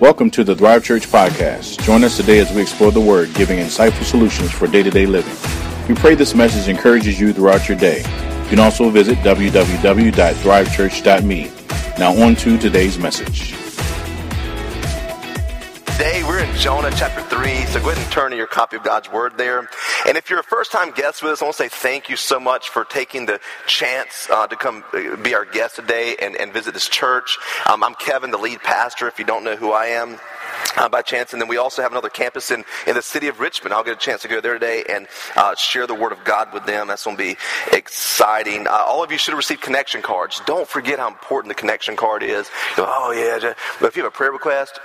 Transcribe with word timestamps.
Welcome 0.00 0.28
to 0.32 0.42
the 0.42 0.56
Thrive 0.56 0.82
Church 0.82 1.06
Podcast. 1.06 1.80
Join 1.84 2.02
us 2.02 2.16
today 2.16 2.40
as 2.40 2.52
we 2.52 2.60
explore 2.60 2.90
the 2.90 3.00
Word, 3.00 3.32
giving 3.34 3.60
insightful 3.60 4.02
solutions 4.02 4.50
for 4.50 4.66
day 4.66 4.82
to 4.82 4.90
day 4.90 5.06
living. 5.06 5.32
We 5.88 5.94
pray 5.94 6.16
this 6.16 6.34
message 6.34 6.68
encourages 6.68 7.20
you 7.20 7.32
throughout 7.32 7.68
your 7.68 7.78
day. 7.78 7.98
You 7.98 8.48
can 8.48 8.58
also 8.58 8.90
visit 8.90 9.18
www.thrivechurch.me. 9.18 11.52
Now, 11.96 12.12
on 12.20 12.34
to 12.34 12.58
today's 12.58 12.98
message. 12.98 13.52
Today 15.86 16.24
we're 16.24 16.40
in 16.40 16.52
Jonah 16.56 16.90
chapter 16.96 17.22
3, 17.22 17.33
so 17.44 17.80
go 17.80 17.90
ahead 17.90 18.02
and 18.02 18.12
turn 18.12 18.30
to 18.30 18.36
your 18.36 18.46
copy 18.46 18.76
of 18.76 18.84
God's 18.84 19.10
Word 19.10 19.36
there. 19.36 19.68
And 20.06 20.16
if 20.16 20.30
you're 20.30 20.40
a 20.40 20.44
first 20.44 20.72
time 20.72 20.92
guest 20.92 21.22
with 21.22 21.32
us, 21.32 21.42
I 21.42 21.44
want 21.44 21.56
to 21.56 21.62
say 21.64 21.68
thank 21.68 22.08
you 22.08 22.16
so 22.16 22.40
much 22.40 22.70
for 22.70 22.84
taking 22.84 23.26
the 23.26 23.38
chance 23.66 24.30
uh, 24.30 24.46
to 24.46 24.56
come 24.56 24.84
uh, 24.94 25.16
be 25.16 25.34
our 25.34 25.44
guest 25.44 25.76
today 25.76 26.16
and, 26.22 26.36
and 26.36 26.52
visit 26.52 26.72
this 26.72 26.88
church. 26.88 27.36
Um, 27.68 27.84
I'm 27.84 27.94
Kevin, 27.96 28.30
the 28.30 28.38
lead 28.38 28.60
pastor, 28.60 29.08
if 29.08 29.18
you 29.18 29.24
don't 29.24 29.44
know 29.44 29.56
who 29.56 29.72
I 29.72 29.86
am 29.86 30.18
uh, 30.76 30.88
by 30.88 31.02
chance. 31.02 31.32
And 31.32 31.40
then 31.40 31.48
we 31.48 31.56
also 31.56 31.82
have 31.82 31.92
another 31.92 32.08
campus 32.08 32.50
in, 32.50 32.64
in 32.86 32.94
the 32.94 33.02
city 33.02 33.28
of 33.28 33.40
Richmond. 33.40 33.74
I'll 33.74 33.84
get 33.84 33.94
a 33.94 34.00
chance 34.00 34.22
to 34.22 34.28
go 34.28 34.40
there 34.40 34.54
today 34.54 34.84
and 34.88 35.06
uh, 35.36 35.54
share 35.54 35.86
the 35.86 35.94
Word 35.94 36.12
of 36.12 36.24
God 36.24 36.52
with 36.52 36.66
them. 36.66 36.88
That's 36.88 37.04
going 37.04 37.16
to 37.16 37.22
be 37.22 37.36
exciting. 37.72 38.66
Uh, 38.66 38.70
all 38.70 39.02
of 39.02 39.10
you 39.10 39.18
should 39.18 39.32
have 39.32 39.38
received 39.38 39.62
connection 39.62 40.02
cards. 40.02 40.40
Don't 40.46 40.68
forget 40.68 40.98
how 40.98 41.08
important 41.08 41.54
the 41.54 41.60
connection 41.60 41.96
card 41.96 42.22
is. 42.22 42.48
Oh, 42.78 43.12
yeah. 43.12 43.54
But 43.80 43.86
if 43.86 43.96
you 43.96 44.02
have 44.04 44.12
a 44.12 44.16
prayer 44.16 44.32
request, 44.32 44.80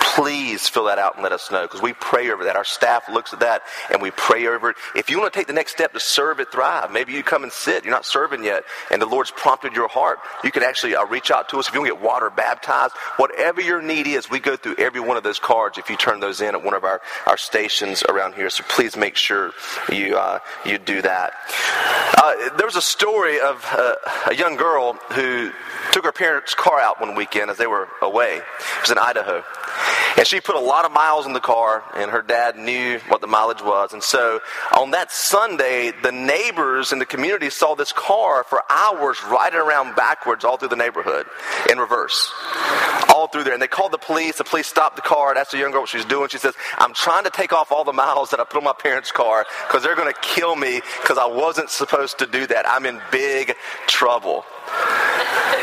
please 0.00 0.68
fill 0.68 0.84
that 0.84 0.98
out 0.98 1.14
and 1.14 1.22
let 1.22 1.32
us 1.32 1.50
know 1.50 1.62
because 1.62 1.82
we 1.82 1.92
pray 1.94 2.30
over 2.30 2.44
that. 2.44 2.56
Our 2.56 2.64
staff 2.64 3.08
looks 3.08 3.32
at 3.32 3.40
that 3.40 3.62
and 3.90 4.00
we 4.00 4.10
pray 4.10 4.46
over 4.46 4.70
it. 4.70 4.76
If 4.94 5.10
you 5.10 5.18
want 5.18 5.32
to 5.32 5.38
take 5.38 5.46
the 5.46 5.52
next 5.52 5.72
step 5.72 5.92
to 5.92 6.00
serve 6.00 6.40
at 6.40 6.52
Thrive, 6.52 6.90
maybe 6.90 7.12
you 7.12 7.22
come 7.22 7.42
and 7.42 7.52
sit. 7.52 7.84
You're 7.84 7.94
not 7.94 8.06
serving 8.06 8.44
yet, 8.44 8.64
and 8.90 9.00
the 9.00 9.06
Lord's 9.06 9.30
prompted 9.30 9.72
your 9.72 9.88
heart. 9.88 10.18
You 10.42 10.50
can 10.50 10.62
actually 10.62 10.94
uh, 10.94 11.06
reach 11.06 11.30
out 11.30 11.48
to 11.50 11.58
us 11.58 11.68
if 11.68 11.74
you 11.74 11.80
want 11.80 11.90
to 11.90 11.96
get 11.96 12.04
water 12.04 12.30
baptized. 12.30 12.94
Whatever 13.16 13.60
your 13.60 13.82
need 13.82 14.06
is, 14.06 14.30
we 14.30 14.38
go 14.38 14.56
through 14.56 14.76
every 14.78 15.00
one 15.00 15.16
of 15.16 15.22
those 15.22 15.33
cards 15.38 15.78
if 15.78 15.90
you 15.90 15.96
turn 15.96 16.20
those 16.20 16.40
in 16.40 16.54
at 16.54 16.62
one 16.62 16.74
of 16.74 16.84
our, 16.84 17.00
our 17.26 17.36
stations 17.36 18.02
around 18.08 18.34
here. 18.34 18.50
So 18.50 18.64
please 18.68 18.96
make 18.96 19.16
sure 19.16 19.52
you, 19.92 20.16
uh, 20.16 20.38
you 20.64 20.78
do 20.78 21.02
that. 21.02 21.32
Uh, 22.16 22.56
there 22.56 22.66
was 22.66 22.76
a 22.76 22.82
story 22.82 23.40
of 23.40 23.64
uh, 23.72 23.94
a 24.30 24.34
young 24.34 24.56
girl 24.56 24.94
who 25.12 25.50
took 25.92 26.04
her 26.04 26.12
parents' 26.12 26.54
car 26.54 26.80
out 26.80 27.00
one 27.00 27.14
weekend 27.14 27.50
as 27.50 27.58
they 27.58 27.66
were 27.66 27.88
away. 28.02 28.36
It 28.36 28.80
was 28.80 28.90
in 28.90 28.98
Idaho. 28.98 29.44
And 30.16 30.26
she 30.26 30.40
put 30.40 30.54
a 30.54 30.60
lot 30.60 30.84
of 30.84 30.92
miles 30.92 31.26
in 31.26 31.32
the 31.32 31.40
car, 31.40 31.82
and 31.96 32.10
her 32.10 32.22
dad 32.22 32.56
knew 32.56 32.98
what 33.08 33.20
the 33.20 33.26
mileage 33.26 33.62
was. 33.62 33.92
And 33.92 34.02
so 34.02 34.40
on 34.76 34.92
that 34.92 35.10
Sunday, 35.10 35.92
the 36.02 36.12
neighbors 36.12 36.92
in 36.92 37.00
the 37.00 37.06
community 37.06 37.50
saw 37.50 37.74
this 37.74 37.92
car 37.92 38.44
for 38.44 38.62
hours 38.70 39.18
riding 39.24 39.58
around 39.58 39.96
backwards 39.96 40.44
all 40.44 40.56
through 40.56 40.68
the 40.68 40.76
neighborhood 40.76 41.26
in 41.70 41.78
reverse. 41.78 42.32
Through 43.34 43.42
there. 43.42 43.52
And 43.52 43.60
they 43.60 43.66
called 43.66 43.90
the 43.90 43.98
police. 43.98 44.38
The 44.38 44.44
police 44.44 44.68
stopped 44.68 44.94
the 44.94 45.02
car 45.02 45.30
and 45.30 45.38
asked 45.38 45.50
the 45.50 45.58
young 45.58 45.72
girl 45.72 45.80
what 45.80 45.88
she 45.88 45.96
was 45.96 46.06
doing. 46.06 46.28
She 46.28 46.38
says, 46.38 46.54
I'm 46.78 46.94
trying 46.94 47.24
to 47.24 47.30
take 47.30 47.52
off 47.52 47.72
all 47.72 47.82
the 47.82 47.92
miles 47.92 48.30
that 48.30 48.38
I 48.38 48.44
put 48.44 48.58
on 48.58 48.62
my 48.62 48.72
parents' 48.72 49.10
car 49.10 49.44
because 49.66 49.82
they're 49.82 49.96
going 49.96 50.06
to 50.06 50.20
kill 50.20 50.54
me 50.54 50.80
because 51.02 51.18
I 51.18 51.26
wasn't 51.26 51.68
supposed 51.68 52.20
to 52.20 52.26
do 52.26 52.46
that. 52.46 52.64
I'm 52.68 52.86
in 52.86 53.00
big 53.10 53.56
trouble. 53.88 54.44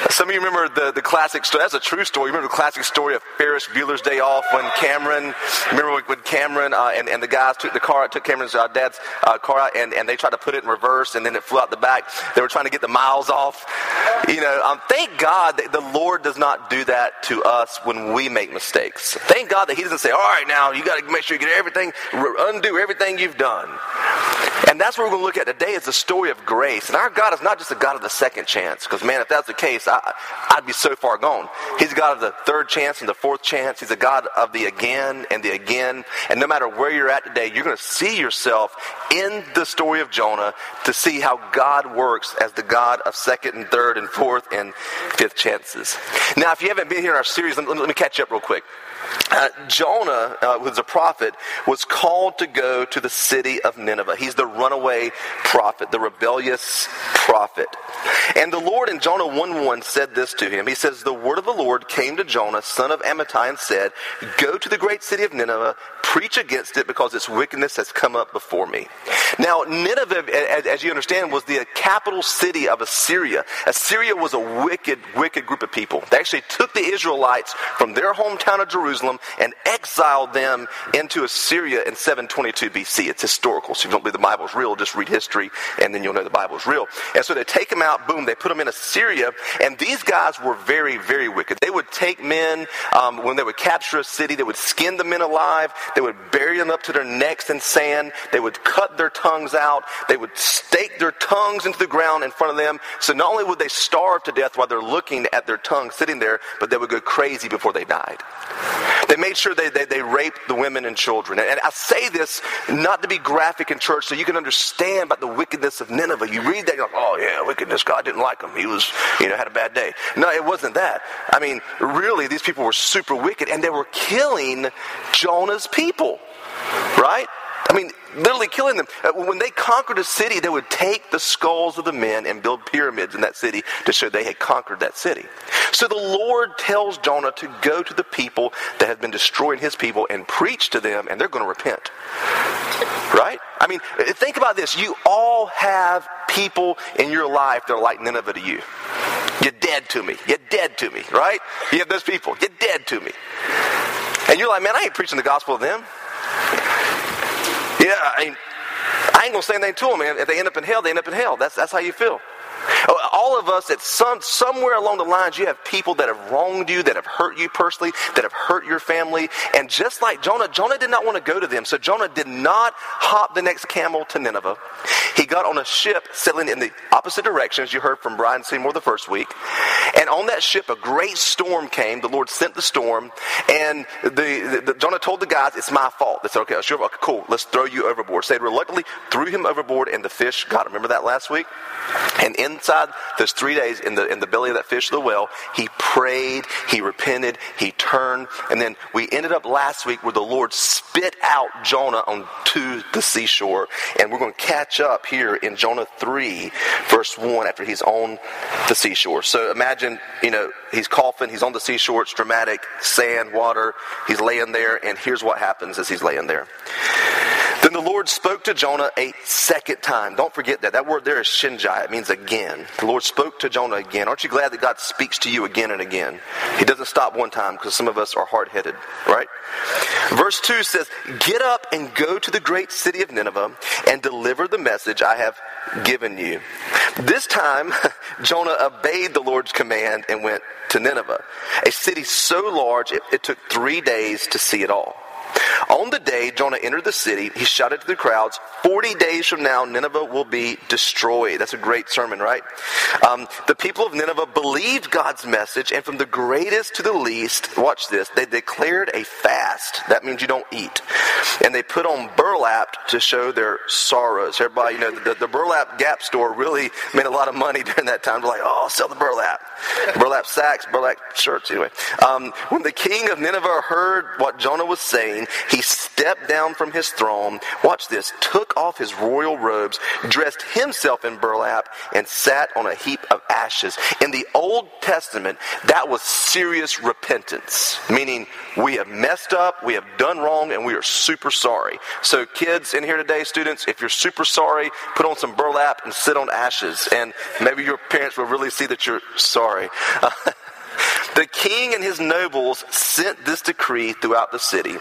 Some 0.10 0.30
of 0.30 0.36
you 0.36 0.42
remember 0.42 0.68
the, 0.74 0.92
the 0.92 1.02
classic 1.02 1.46
story. 1.46 1.64
That's 1.64 1.74
a 1.74 1.80
true 1.80 2.04
story. 2.04 2.26
You 2.30 2.34
remember 2.34 2.50
the 2.50 2.56
classic 2.56 2.84
story 2.84 3.16
of 3.16 3.24
Ferris 3.38 3.68
Bueller's 3.68 4.02
Day 4.02 4.20
Off 4.20 4.46
when 4.54 4.70
Cameron, 4.78 5.34
remember 5.72 6.02
when 6.06 6.20
Cameron 6.22 6.74
uh, 6.74 6.92
and, 6.96 7.08
and 7.08 7.24
the 7.24 7.28
guys 7.28 7.58
took 7.58 7.74
the 7.74 7.80
car, 7.80 8.08
took 8.08 8.24
Cameron's 8.24 8.54
uh, 8.54 8.68
dad's 8.68 9.00
uh, 9.24 9.38
car 9.38 9.60
out 9.60 9.76
and, 9.76 9.94
and 9.94 10.08
they 10.08 10.16
tried 10.16 10.32
to 10.32 10.38
put 10.38 10.54
it 10.54 10.64
in 10.64 10.70
reverse 10.70 11.16
and 11.16 11.26
then 11.26 11.36
it 11.36 11.44
flew 11.44 11.60
out 11.60 11.72
the 11.72 11.78
back. 11.78 12.10
They 12.36 12.42
were 12.42 12.50
trying 12.50 12.66
to 12.66 12.72
get 12.72 12.82
the 12.82 12.88
miles 12.88 13.30
off. 13.30 13.66
You 14.28 14.42
know, 14.42 14.62
um, 14.64 14.82
thank 14.90 15.18
God 15.18 15.58
that 15.58 15.72
the 15.72 15.82
Lord 15.98 16.24
does 16.24 16.38
not 16.38 16.70
do 16.70 16.84
that 16.86 17.24
to 17.24 17.44
us 17.44 17.80
when 17.84 18.14
we 18.14 18.30
make 18.30 18.52
mistakes. 18.54 19.14
Thank 19.14 19.50
God 19.50 19.66
that 19.66 19.78
He 19.78 19.84
doesn't 19.84 20.00
say, 20.00 20.12
all 20.12 20.18
right, 20.18 20.46
now 20.48 20.72
you 20.72 20.84
got 20.84 21.00
to 21.00 21.12
make 21.12 21.24
sure 21.24 21.36
you 21.36 21.40
get 21.40 21.58
everything, 21.58 21.94
undo 22.14 22.78
everything 22.78 23.18
you've 23.18 23.38
done. 23.38 23.70
And 24.70 24.80
that's 24.80 24.98
what 24.98 25.06
we're 25.06 25.12
going 25.12 25.22
to 25.22 25.26
look 25.26 25.38
at 25.38 25.48
today 25.48 25.72
is 25.72 25.86
the 25.86 25.94
story 25.94 26.30
of 26.30 26.46
grace. 26.46 26.88
And 26.88 26.96
our 26.96 27.10
God 27.10 27.34
is 27.34 27.42
not 27.42 27.58
just 27.58 27.72
a 27.72 27.76
God 27.76 27.96
of 27.96 28.02
the 28.02 28.10
second 28.10 28.48
chance, 28.48 28.84
because 28.84 29.04
man, 29.04 29.22
if 29.22 29.28
that's 29.28 29.48
the 29.48 29.54
case, 29.54 29.88
I, 29.88 30.14
I'd 30.50 30.66
be 30.66 30.74
so 30.74 30.96
far 30.96 31.18
gone. 31.18 31.50
He's 31.80 31.92
a 31.92 31.96
God 31.96 32.14
of 32.14 32.22
the 32.22 32.34
third 32.46 32.70
chance 32.70 33.00
and 33.02 33.10
the 33.10 33.14
fourth 33.14 33.42
chance. 33.42 33.80
He's 33.80 33.92
a 33.92 33.96
God 33.96 34.28
of 34.36 34.54
the 34.54 34.66
again 34.66 35.26
and 35.32 35.44
the 35.44 35.52
again. 35.52 36.06
And 36.30 36.40
no 36.40 36.48
matter 36.48 36.68
where 36.68 36.92
you're 36.92 37.10
at 37.10 37.26
today, 37.26 37.52
you're 37.54 37.64
going 37.64 37.76
to 37.76 37.84
see 37.84 38.20
yourself 38.20 38.76
in 39.14 39.44
the 39.56 39.66
story 39.66 40.02
of 40.02 40.10
Jonah 40.12 40.54
to 40.86 40.94
see 40.94 41.20
how 41.20 41.40
God 41.52 41.96
works 41.96 42.36
as 42.42 42.54
the 42.54 42.64
God 42.64 43.02
of 43.02 43.16
second 43.16 43.56
and 43.56 43.68
third 43.68 43.98
and 43.98 44.08
fourth 44.08 44.48
and 44.52 44.74
fifth 44.74 45.36
chances. 45.36 45.98
Now, 46.38 46.52
if 46.52 46.62
you 46.62 46.70
haven't 46.70 46.90
been 46.90 47.02
here 47.02 47.12
in 47.12 47.18
our 47.18 47.24
series, 47.24 47.58
let 47.58 47.68
me, 47.68 47.74
let 47.74 47.88
me 47.88 47.94
catch 47.94 48.20
up 48.20 48.32
real 48.32 48.40
quick. 48.40 48.64
Uh, 49.32 49.50
Jonah, 49.68 50.38
uh, 50.42 50.60
who's 50.60 50.78
a 50.78 50.84
prophet, 50.84 51.34
was 51.68 51.86
called 51.86 52.38
to 52.38 52.48
go 52.48 52.86
to 52.86 53.00
the 53.00 53.10
city 53.10 53.62
of 53.62 53.78
Nineveh. 53.78 54.16
He's 54.16 54.36
the 54.36 54.46
runaway 54.58 55.12
prophet, 55.44 55.92
the 55.92 56.00
rebellious 56.00 56.88
prophet. 57.14 57.68
And 58.36 58.52
the 58.52 58.60
Lord 58.60 58.90
in 58.90 59.00
Jonah 59.00 59.28
1 59.28 59.66
1 59.66 59.82
said 59.82 60.16
this 60.16 60.34
to 60.36 60.50
him. 60.50 60.68
He 60.68 60.76
says, 60.76 61.04
The 61.04 61.14
word 61.14 61.38
of 61.38 61.46
the 61.46 61.52
Lord 61.52 61.88
came 61.88 62.18
to 62.18 62.24
Jonah, 62.24 62.62
son 62.62 62.92
of 62.92 63.02
Amittai, 63.02 63.50
and 63.50 63.60
said, 63.60 63.92
Go 64.38 64.58
to 64.58 64.70
the 64.70 64.78
great 64.78 65.04
city 65.04 65.24
of 65.24 65.34
Nineveh, 65.34 65.76
preach 66.12 66.38
against 66.38 66.76
it, 66.76 66.88
because 66.88 67.14
its 67.14 67.30
wickedness 67.30 67.78
has 67.78 67.90
come 67.94 68.18
up 68.18 68.34
before 68.34 68.68
me. 68.68 68.86
Now, 69.40 69.64
Nineveh, 69.66 70.26
as 70.68 70.84
you 70.84 70.90
understand, 70.90 71.32
was 71.32 71.46
the 71.46 71.66
capital 71.74 72.22
city 72.22 72.68
of 72.68 72.82
Assyria. 72.82 73.46
Assyria 73.66 74.14
was 74.14 74.34
a 74.34 74.40
wicked, 74.66 75.00
wicked 75.16 75.46
group 75.46 75.64
of 75.64 75.72
people. 75.72 76.04
They 76.12 76.18
actually 76.18 76.44
took 76.50 76.74
the 76.74 76.82
Israelites 76.82 77.54
from 77.78 77.94
their 77.94 78.14
hometown 78.14 78.62
of 78.62 78.68
Jerusalem 78.68 79.20
and 79.40 79.54
exiled 79.66 80.34
them 80.34 80.68
into 80.94 81.24
Assyria 81.24 81.84
in 81.84 81.96
722 81.96 82.70
BC. 82.70 83.08
It's 83.08 83.22
historical. 83.22 83.74
So 83.74 83.82
if 83.82 83.86
you 83.86 83.92
don't 83.92 84.04
believe 84.04 84.12
the 84.12 84.20
Bible 84.20 84.46
is 84.46 84.54
real, 84.54 84.76
just 84.76 84.96
read 84.96 85.08
history 85.08 85.50
and 85.82 85.96
then 85.96 86.04
you'll 86.04 86.14
know 86.14 86.26
the 86.26 86.30
Bible 86.30 86.58
is 86.58 86.68
real. 86.68 86.88
And 87.16 87.24
so 87.24 87.34
they 87.34 87.46
take 87.46 87.70
them 87.70 87.82
out, 87.82 88.06
boom, 88.06 88.26
they 88.26 88.36
put 88.36 88.50
them 88.50 88.60
in 88.60 88.68
Assyria. 88.68 89.32
And 89.64 89.78
these 89.78 90.04
guys 90.04 90.42
were 90.42 90.56
very, 90.56 90.98
very 90.98 91.30
wicked. 91.30 91.60
They 91.62 91.70
would 91.70 91.90
take 91.90 92.22
men, 92.22 92.68
um, 93.00 93.24
when 93.24 93.38
they 93.38 93.44
would 93.44 93.58
capture 93.58 94.00
a 94.00 94.04
city, 94.04 94.36
they 94.36 94.44
would 94.44 94.58
skin 94.58 94.98
the 94.98 95.06
men 95.06 95.22
alive. 95.22 95.74
They 95.96 96.01
would 96.02 96.16
bury 96.32 96.58
them 96.58 96.70
up 96.70 96.84
to 96.84 96.94
their 96.94 97.04
necks 97.04 97.50
in 97.50 97.60
sand. 97.60 98.12
They 98.32 98.40
would 98.40 98.64
cut 98.64 98.98
their 98.98 99.10
tongues 99.10 99.54
out. 99.54 99.84
They 100.10 100.18
would 100.18 100.36
stake 100.36 101.00
their 101.00 101.12
tongues 101.12 101.66
into 101.66 101.80
the 101.80 101.88
ground 101.88 102.24
in 102.24 102.32
front 102.32 102.52
of 102.52 102.58
them. 102.58 102.80
So 103.00 103.14
not 103.14 103.32
only 103.32 103.44
would 103.44 103.60
they 103.60 103.68
starve 103.68 104.24
to 104.24 104.32
death 104.32 104.58
while 104.58 104.68
they're 104.68 104.82
looking 104.82 105.28
at 105.34 105.48
their 105.48 105.58
tongue 105.58 105.92
sitting 105.92 106.20
there, 106.20 106.40
but 106.60 106.70
they 106.70 106.78
would 106.78 106.90
go 106.90 107.00
crazy 107.00 107.48
before 107.48 107.74
they 107.74 107.86
died. 107.86 108.18
They 109.08 109.16
made 109.16 109.38
sure 109.38 109.54
they, 109.54 109.70
they, 109.70 109.86
they 109.86 110.02
raped 110.02 110.40
the 110.48 110.56
women 110.56 110.86
and 110.86 110.96
children. 110.96 111.40
And 111.40 111.60
I 111.64 111.70
say 111.72 112.10
this 112.10 112.42
not 112.70 113.02
to 113.02 113.08
be 113.08 113.18
graphic 113.18 113.72
in 113.72 113.80
church 113.80 114.06
so 114.06 114.16
you 114.16 114.26
can 114.26 114.38
understand 114.38 115.06
about 115.06 115.20
the 115.20 115.28
wickedness 115.28 115.82
of 115.82 115.90
Nineveh. 115.90 116.32
You 116.32 116.42
read 116.42 116.68
that, 116.68 116.76
you're 116.76 116.86
like, 116.86 116.96
oh 116.96 117.18
yeah, 117.20 117.46
wickedness, 117.46 117.84
God 117.84 118.06
didn't 118.06 118.22
like 118.22 118.42
him. 118.42 118.52
He 118.56 118.66
was, 118.66 118.92
you 119.20 119.28
know, 119.28 119.36
had 119.36 119.48
a 119.48 119.52
bad 119.52 119.74
day. 119.74 119.92
No, 120.16 120.30
it 120.30 120.46
wasn't 120.46 120.76
that. 120.76 121.02
I 121.30 121.40
mean, 121.40 121.62
really, 121.80 122.28
these 122.28 122.42
people 122.42 122.64
were 122.64 122.74
super 122.74 123.16
wicked 123.16 123.50
and 123.50 123.64
they 123.64 123.70
were 123.70 123.86
killing 123.92 124.68
Jonah's 125.14 125.68
people. 125.68 125.91
Right? 126.98 127.28
I 127.70 127.74
mean, 127.74 127.92
literally 128.18 128.48
killing 128.48 128.76
them. 128.76 128.88
Uh, 129.04 129.12
when 129.14 129.40
they 129.40 129.50
conquered 129.50 129.98
a 129.98 130.04
city, 130.04 130.40
they 130.40 130.50
would 130.50 130.70
take 130.70 131.10
the 131.12 131.20
skulls 131.20 131.78
of 131.78 131.86
the 131.86 131.94
men 131.94 132.26
and 132.26 132.42
build 132.44 132.66
pyramids 132.66 133.16
in 133.16 133.22
that 133.22 133.36
city 133.36 133.62
to 133.86 133.94
show 133.94 134.10
they 134.10 134.26
had 134.26 134.40
conquered 134.40 134.80
that 134.82 134.98
city. 134.98 135.26
So 135.72 135.88
the 135.88 135.96
Lord 135.96 136.58
tells 136.58 136.98
Jonah 136.98 137.32
to 137.38 137.50
go 137.62 137.82
to 137.82 137.94
the 137.94 138.04
people 138.04 138.52
that 138.80 138.90
have 138.90 139.00
been 139.00 139.12
destroying 139.12 139.60
his 139.60 139.76
people 139.76 140.06
and 140.10 140.28
preach 140.28 140.70
to 140.72 140.80
them, 140.80 141.08
and 141.10 141.20
they're 141.20 141.30
going 141.30 141.46
to 141.46 141.50
repent. 141.50 141.92
Right? 143.14 143.40
I 143.60 143.68
mean, 143.68 143.80
uh, 144.00 144.12
think 144.14 144.38
about 144.38 144.56
this. 144.56 144.78
You 144.78 144.96
all 145.06 145.46
have 145.48 146.08
people 146.28 146.78
in 147.00 147.12
your 147.12 147.32
life 147.32 147.64
that 147.68 147.74
are 147.76 147.82
like 147.82 148.02
Nineveh 148.02 148.34
to 148.34 148.42
you. 148.42 148.62
You're 149.42 149.54
dead 149.60 149.88
to 149.90 150.04
me. 150.04 150.18
You're 150.28 150.38
dead 150.50 150.78
to 150.80 150.90
me, 150.92 151.04
right? 151.12 151.40
You 151.72 151.80
have 151.80 151.90
those 151.90 152.04
people. 152.04 152.36
You're 152.42 152.52
dead 152.60 152.86
to 152.88 153.00
me. 153.00 153.12
And 154.32 154.40
you're 154.40 154.50
like, 154.50 154.64
man, 154.64 154.76
I 154.78 154.84
ain't 154.84 154.96
preaching 154.96 155.18
the 155.18 155.24
gospel 155.24 155.60
to 155.60 155.66
them. 155.66 155.84
Yeah, 157.82 157.96
I, 158.18 158.26
mean, 158.26 158.38
I 159.14 159.24
ain't 159.26 159.34
gonna 159.34 159.44
say 159.44 159.56
anything 159.56 159.76
to 159.76 159.88
them. 159.90 160.00
Man. 160.00 160.18
If 160.18 160.28
they 160.30 160.40
end 160.40 160.48
up 160.48 160.58
in 160.58 160.64
hell, 160.64 160.82
they 160.82 160.90
end 160.92 161.00
up 161.00 161.08
in 161.08 161.14
hell. 161.14 161.38
That's 161.38 161.56
that's 161.56 161.72
how 161.74 161.80
you 161.80 161.94
feel. 161.94 162.20
Oh, 162.88 163.10
all 163.14 163.40
of 163.40 163.50
us, 163.50 163.70
at 163.72 163.82
some 163.82 164.20
somewhere 164.22 164.76
along 164.76 165.00
the 165.00 165.04
lines, 165.06 165.38
you 165.38 165.48
have 165.48 165.64
people 165.66 165.96
that 165.96 166.08
have 166.10 166.32
wronged 166.32 166.70
you, 166.70 166.84
that 166.84 166.96
have 166.96 167.06
hurt 167.06 167.38
you 167.38 167.50
personally, 167.50 167.92
that 168.16 168.24
have 168.24 168.34
hurt 168.34 168.66
your 168.66 168.80
family. 168.80 169.30
And 169.56 169.70
just 169.70 170.02
like 170.02 170.22
Jonah, 170.24 170.48
Jonah 170.48 170.78
did 170.78 170.90
not 170.92 171.06
want 171.06 171.18
to 171.18 171.24
go 171.24 171.40
to 171.40 171.48
them. 171.48 171.66
So 171.66 171.78
Jonah 171.78 172.10
did 172.10 172.28
not 172.28 172.74
hop 172.78 173.36
the 173.36 173.42
next 173.44 173.68
camel 173.68 174.06
to 174.06 174.20
Nineveh. 174.20 174.58
He 175.16 175.26
got 175.26 175.46
on 175.46 175.58
a 175.58 175.66
ship 175.66 176.08
sailing 176.14 176.50
in 176.50 176.60
the 176.60 176.72
opposite 176.92 177.26
direction, 177.26 177.64
as 177.64 177.74
you 177.74 177.80
heard 177.80 178.00
from 178.00 178.18
Brian 178.18 178.44
Seymour 178.44 178.74
the 178.74 178.82
first 178.82 179.10
week. 179.10 179.28
And 179.98 180.10
on 180.10 180.28
that 180.28 180.44
ship, 180.44 180.70
a 180.70 180.76
great 180.76 181.18
storm 181.18 181.68
came. 181.68 182.02
The 182.02 182.08
Lord 182.08 182.30
sent 182.30 182.56
the 182.56 182.62
storm, 182.62 183.12
and 183.50 183.86
the, 184.04 184.10
the, 184.10 184.64
the 184.66 184.74
Jonah 184.78 185.00
told 185.00 185.20
the 185.20 185.26
guys, 185.28 185.56
"It's 185.56 185.72
my 185.72 185.90
fault." 185.98 186.24
They 186.24 186.30
said, 186.30 186.42
"Okay, 186.42 186.62
sure, 186.62 186.84
okay, 186.86 186.98
cool. 187.02 187.26
Let's 187.30 187.44
throw 187.44 187.66
you 187.66 187.90
overboard." 187.90 188.26
So 188.26 188.34
they 188.34 188.40
reluctantly 188.40 188.84
threw 189.12 189.26
him 189.26 189.46
overboard, 189.46 189.90
and 189.90 190.04
the 190.04 190.10
fish 190.10 190.46
got 190.46 190.66
him. 190.66 190.74
Remember 190.74 190.90
that 190.90 191.04
last 191.04 191.30
week? 191.30 191.46
And 192.22 192.36
inside 192.36 192.90
those 193.18 193.32
three 193.32 193.56
days, 193.56 193.80
in 193.80 193.96
the 193.96 194.08
in 194.08 194.20
the 194.20 194.28
belly 194.28 194.50
of 194.50 194.56
that 194.56 194.66
fish, 194.66 194.90
the 194.90 195.00
well, 195.00 195.30
he 195.56 195.68
prayed, 195.78 196.46
he 196.70 196.82
repented, 196.82 197.38
he 197.58 197.72
turned, 197.72 198.28
and 198.50 198.62
then 198.62 198.76
we 198.94 199.10
ended 199.12 199.32
up 199.32 199.46
last 199.46 199.86
week 199.86 200.04
where 200.04 200.14
the 200.14 200.22
Lord 200.22 200.54
spit 200.54 201.16
out 201.22 201.50
Jonah 201.64 202.04
onto 202.08 202.82
the 202.94 203.02
seashore, 203.02 203.68
and 204.00 204.12
we're 204.12 204.20
going 204.20 204.34
to 204.34 204.38
catch 204.40 204.80
up 204.80 205.01
here 205.06 205.36
in 205.36 205.56
Jonah 205.56 205.88
three, 205.98 206.52
verse 206.90 207.18
one, 207.18 207.48
after 207.48 207.64
he's 207.64 207.82
on 207.82 208.20
the 208.68 208.76
seashore. 208.76 209.24
So 209.24 209.52
imagine, 209.52 210.00
you 210.24 210.32
know, 210.32 210.52
he's 210.72 210.88
coughing, 210.88 211.30
he's 211.30 211.44
on 211.44 211.54
the 211.54 211.60
seashore, 211.60 212.04
it's 212.04 212.14
dramatic, 212.14 212.62
sand, 212.82 213.34
water, 213.34 213.74
he's 214.08 214.22
laying 214.22 214.52
there, 214.52 214.84
and 214.86 214.98
here's 214.98 215.24
what 215.24 215.38
happens 215.40 215.80
as 215.80 215.88
he's 215.90 216.04
laying 216.04 216.28
there. 216.28 216.48
Then 217.62 217.74
the 217.74 217.82
Lord 217.82 218.10
spoke 218.10 218.44
to 218.46 218.54
Jonah 218.54 218.90
a 218.98 219.14
second 219.24 219.82
time. 219.82 220.16
Don't 220.16 220.34
forget 220.34 220.62
that. 220.64 220.74
That 220.74 220.88
word 220.88 221.06
there 221.06 221.22
is 221.22 221.28
shinjai. 221.28 221.86
It 221.86 221.92
means 221.92 222.10
again. 222.10 222.66
The 222.80 222.88
Lord 222.88 223.04
spoke 223.04 223.40
to 223.40 223.50
Jonah 223.50 223.76
again. 223.76 224.08
Aren't 224.08 224.24
you 224.24 224.30
glad 224.30 224.52
that 224.52 224.62
God 224.62 224.80
speaks 224.80 225.20
to 225.20 225.32
you 225.32 225.46
again 225.46 225.70
and 225.70 225.82
again? 225.82 226.20
He 226.58 226.66
doesn't 226.66 226.88
stop 226.88 227.16
one 227.16 227.30
time 227.30 227.54
because 227.56 227.76
some 227.76 227.88
of 227.88 227.98
us 227.98 228.16
are 228.16 228.26
hard 228.26 228.50
headed, 228.50 228.76
right? 229.08 229.28
Verse 230.10 230.40
2 230.42 230.64
says, 230.64 230.90
Get 231.20 231.42
up 231.42 231.68
and 231.72 231.94
go 231.94 232.18
to 232.18 232.32
the 232.32 232.40
great 232.40 232.72
city 232.72 233.02
of 233.04 233.12
Nineveh 233.12 233.56
and 233.88 234.02
deliver 234.02 234.48
the 234.48 234.58
message 234.58 235.02
I 235.02 235.16
have 235.18 235.40
given 235.84 236.18
you. 236.18 236.40
This 237.02 237.28
time, 237.28 237.74
Jonah 238.24 238.58
obeyed 238.60 239.14
the 239.14 239.22
Lord's 239.22 239.52
command 239.52 240.06
and 240.10 240.24
went 240.24 240.42
to 240.70 240.80
Nineveh, 240.80 241.24
a 241.66 241.72
city 241.72 242.04
so 242.04 242.50
large 242.50 242.92
it, 242.92 243.02
it 243.12 243.24
took 243.24 243.38
three 243.50 243.82
days 243.82 244.26
to 244.28 244.40
see 244.40 244.64
it 244.64 244.70
all. 244.70 244.96
On 245.70 245.90
the 245.90 246.00
day 246.00 246.32
Jonah 246.36 246.58
entered 246.62 246.84
the 246.84 246.92
city, 246.92 247.30
he 247.36 247.46
shouted 247.46 247.82
to 247.82 247.88
the 247.88 247.96
crowds, 247.96 248.40
40 248.64 248.96
days 248.96 249.28
from 249.28 249.44
now, 249.44 249.66
Nineveh 249.66 250.06
will 250.06 250.26
be 250.26 250.58
destroyed. 250.70 251.40
That's 251.40 251.54
a 251.54 251.58
great 251.58 251.90
sermon, 251.90 252.20
right? 252.20 252.44
Um, 253.08 253.28
the 253.48 253.56
people 253.56 253.86
of 253.86 253.94
Nineveh 253.94 254.28
believed 254.34 254.92
God's 254.92 255.26
message, 255.26 255.72
and 255.72 255.84
from 255.84 255.98
the 255.98 256.06
greatest 256.06 256.76
to 256.76 256.84
the 256.84 256.94
least, 256.94 257.58
watch 257.58 257.88
this, 257.90 258.10
they 258.16 258.26
declared 258.26 258.92
a 258.94 259.04
fast. 259.04 259.82
That 259.90 260.04
means 260.04 260.22
you 260.22 260.28
don't 260.28 260.46
eat. 260.52 260.82
And 261.44 261.54
they 261.54 261.64
put 261.64 261.86
on 261.86 262.10
burlap 262.16 262.88
to 262.88 263.00
show 263.00 263.32
their 263.32 263.60
sorrows. 263.68 264.40
Everybody, 264.40 264.76
you 264.76 264.82
know, 264.82 265.00
the, 265.00 265.16
the 265.16 265.28
burlap 265.28 265.78
gap 265.78 266.02
store 266.02 266.34
really 266.34 266.70
made 266.94 267.06
a 267.06 267.10
lot 267.10 267.28
of 267.28 267.36
money 267.36 267.64
during 267.64 267.86
that 267.86 268.04
time. 268.04 268.22
They're 268.22 268.30
like, 268.30 268.42
oh, 268.44 268.68
sell 268.70 268.88
the 268.88 268.96
burlap. 268.96 269.42
Burlap 269.98 270.26
sacks, 270.26 270.66
burlap 270.72 270.98
shirts, 271.16 271.52
anyway. 271.52 271.70
Um, 272.06 272.32
when 272.50 272.64
the 272.64 272.72
king 272.72 273.10
of 273.10 273.20
Nineveh 273.20 273.62
heard 273.68 274.06
what 274.18 274.38
Jonah 274.38 274.66
was 274.66 274.80
saying, 274.80 275.28
he 275.52 275.62
stepped 275.62 276.30
down 276.30 276.54
from 276.54 276.72
his 276.72 276.90
throne, 276.90 277.40
watch 277.64 277.90
this, 277.90 278.14
took 278.22 278.56
off 278.56 278.78
his 278.78 278.94
royal 278.94 279.38
robes, 279.38 279.80
dressed 280.08 280.42
himself 280.42 281.04
in 281.04 281.18
burlap, 281.18 281.68
and 281.94 282.08
sat 282.08 282.50
on 282.56 282.66
a 282.66 282.74
heap 282.74 283.00
of 283.12 283.22
ashes. 283.30 283.78
In 284.02 284.12
the 284.12 284.26
Old 284.34 284.70
Testament, 284.82 285.38
that 285.66 285.90
was 285.90 286.02
serious 286.02 286.82
repentance, 286.82 287.78
meaning 287.90 288.28
we 288.58 288.76
have 288.76 288.88
messed 288.88 289.34
up, 289.34 289.64
we 289.64 289.74
have 289.74 289.86
done 289.98 290.20
wrong, 290.20 290.52
and 290.54 290.66
we 290.66 290.74
are 290.74 290.82
super 290.82 291.32
sorry. 291.32 291.78
So, 292.02 292.26
kids 292.26 292.74
in 292.74 292.84
here 292.84 292.98
today, 292.98 293.24
students, 293.26 293.68
if 293.68 293.82
you're 293.82 293.90
super 293.90 294.26
sorry, 294.26 294.72
put 294.96 295.06
on 295.06 295.18
some 295.18 295.36
burlap 295.36 295.82
and 295.84 295.94
sit 295.94 296.16
on 296.16 296.30
ashes, 296.32 296.88
and 296.94 297.14
maybe 297.42 297.64
your 297.64 297.78
parents 297.90 298.18
will 298.18 298.26
really 298.26 298.50
see 298.50 298.66
that 298.68 298.88
you're 298.88 299.02
sorry. 299.18 299.70
The 301.16 301.26
king 301.26 301.74
and 301.74 301.84
his 301.84 302.00
nobles 302.00 302.64
sent 302.70 303.26
this 303.26 303.42
decree 303.42 303.94
throughout 303.94 304.32
the 304.32 304.40
city. 304.40 304.76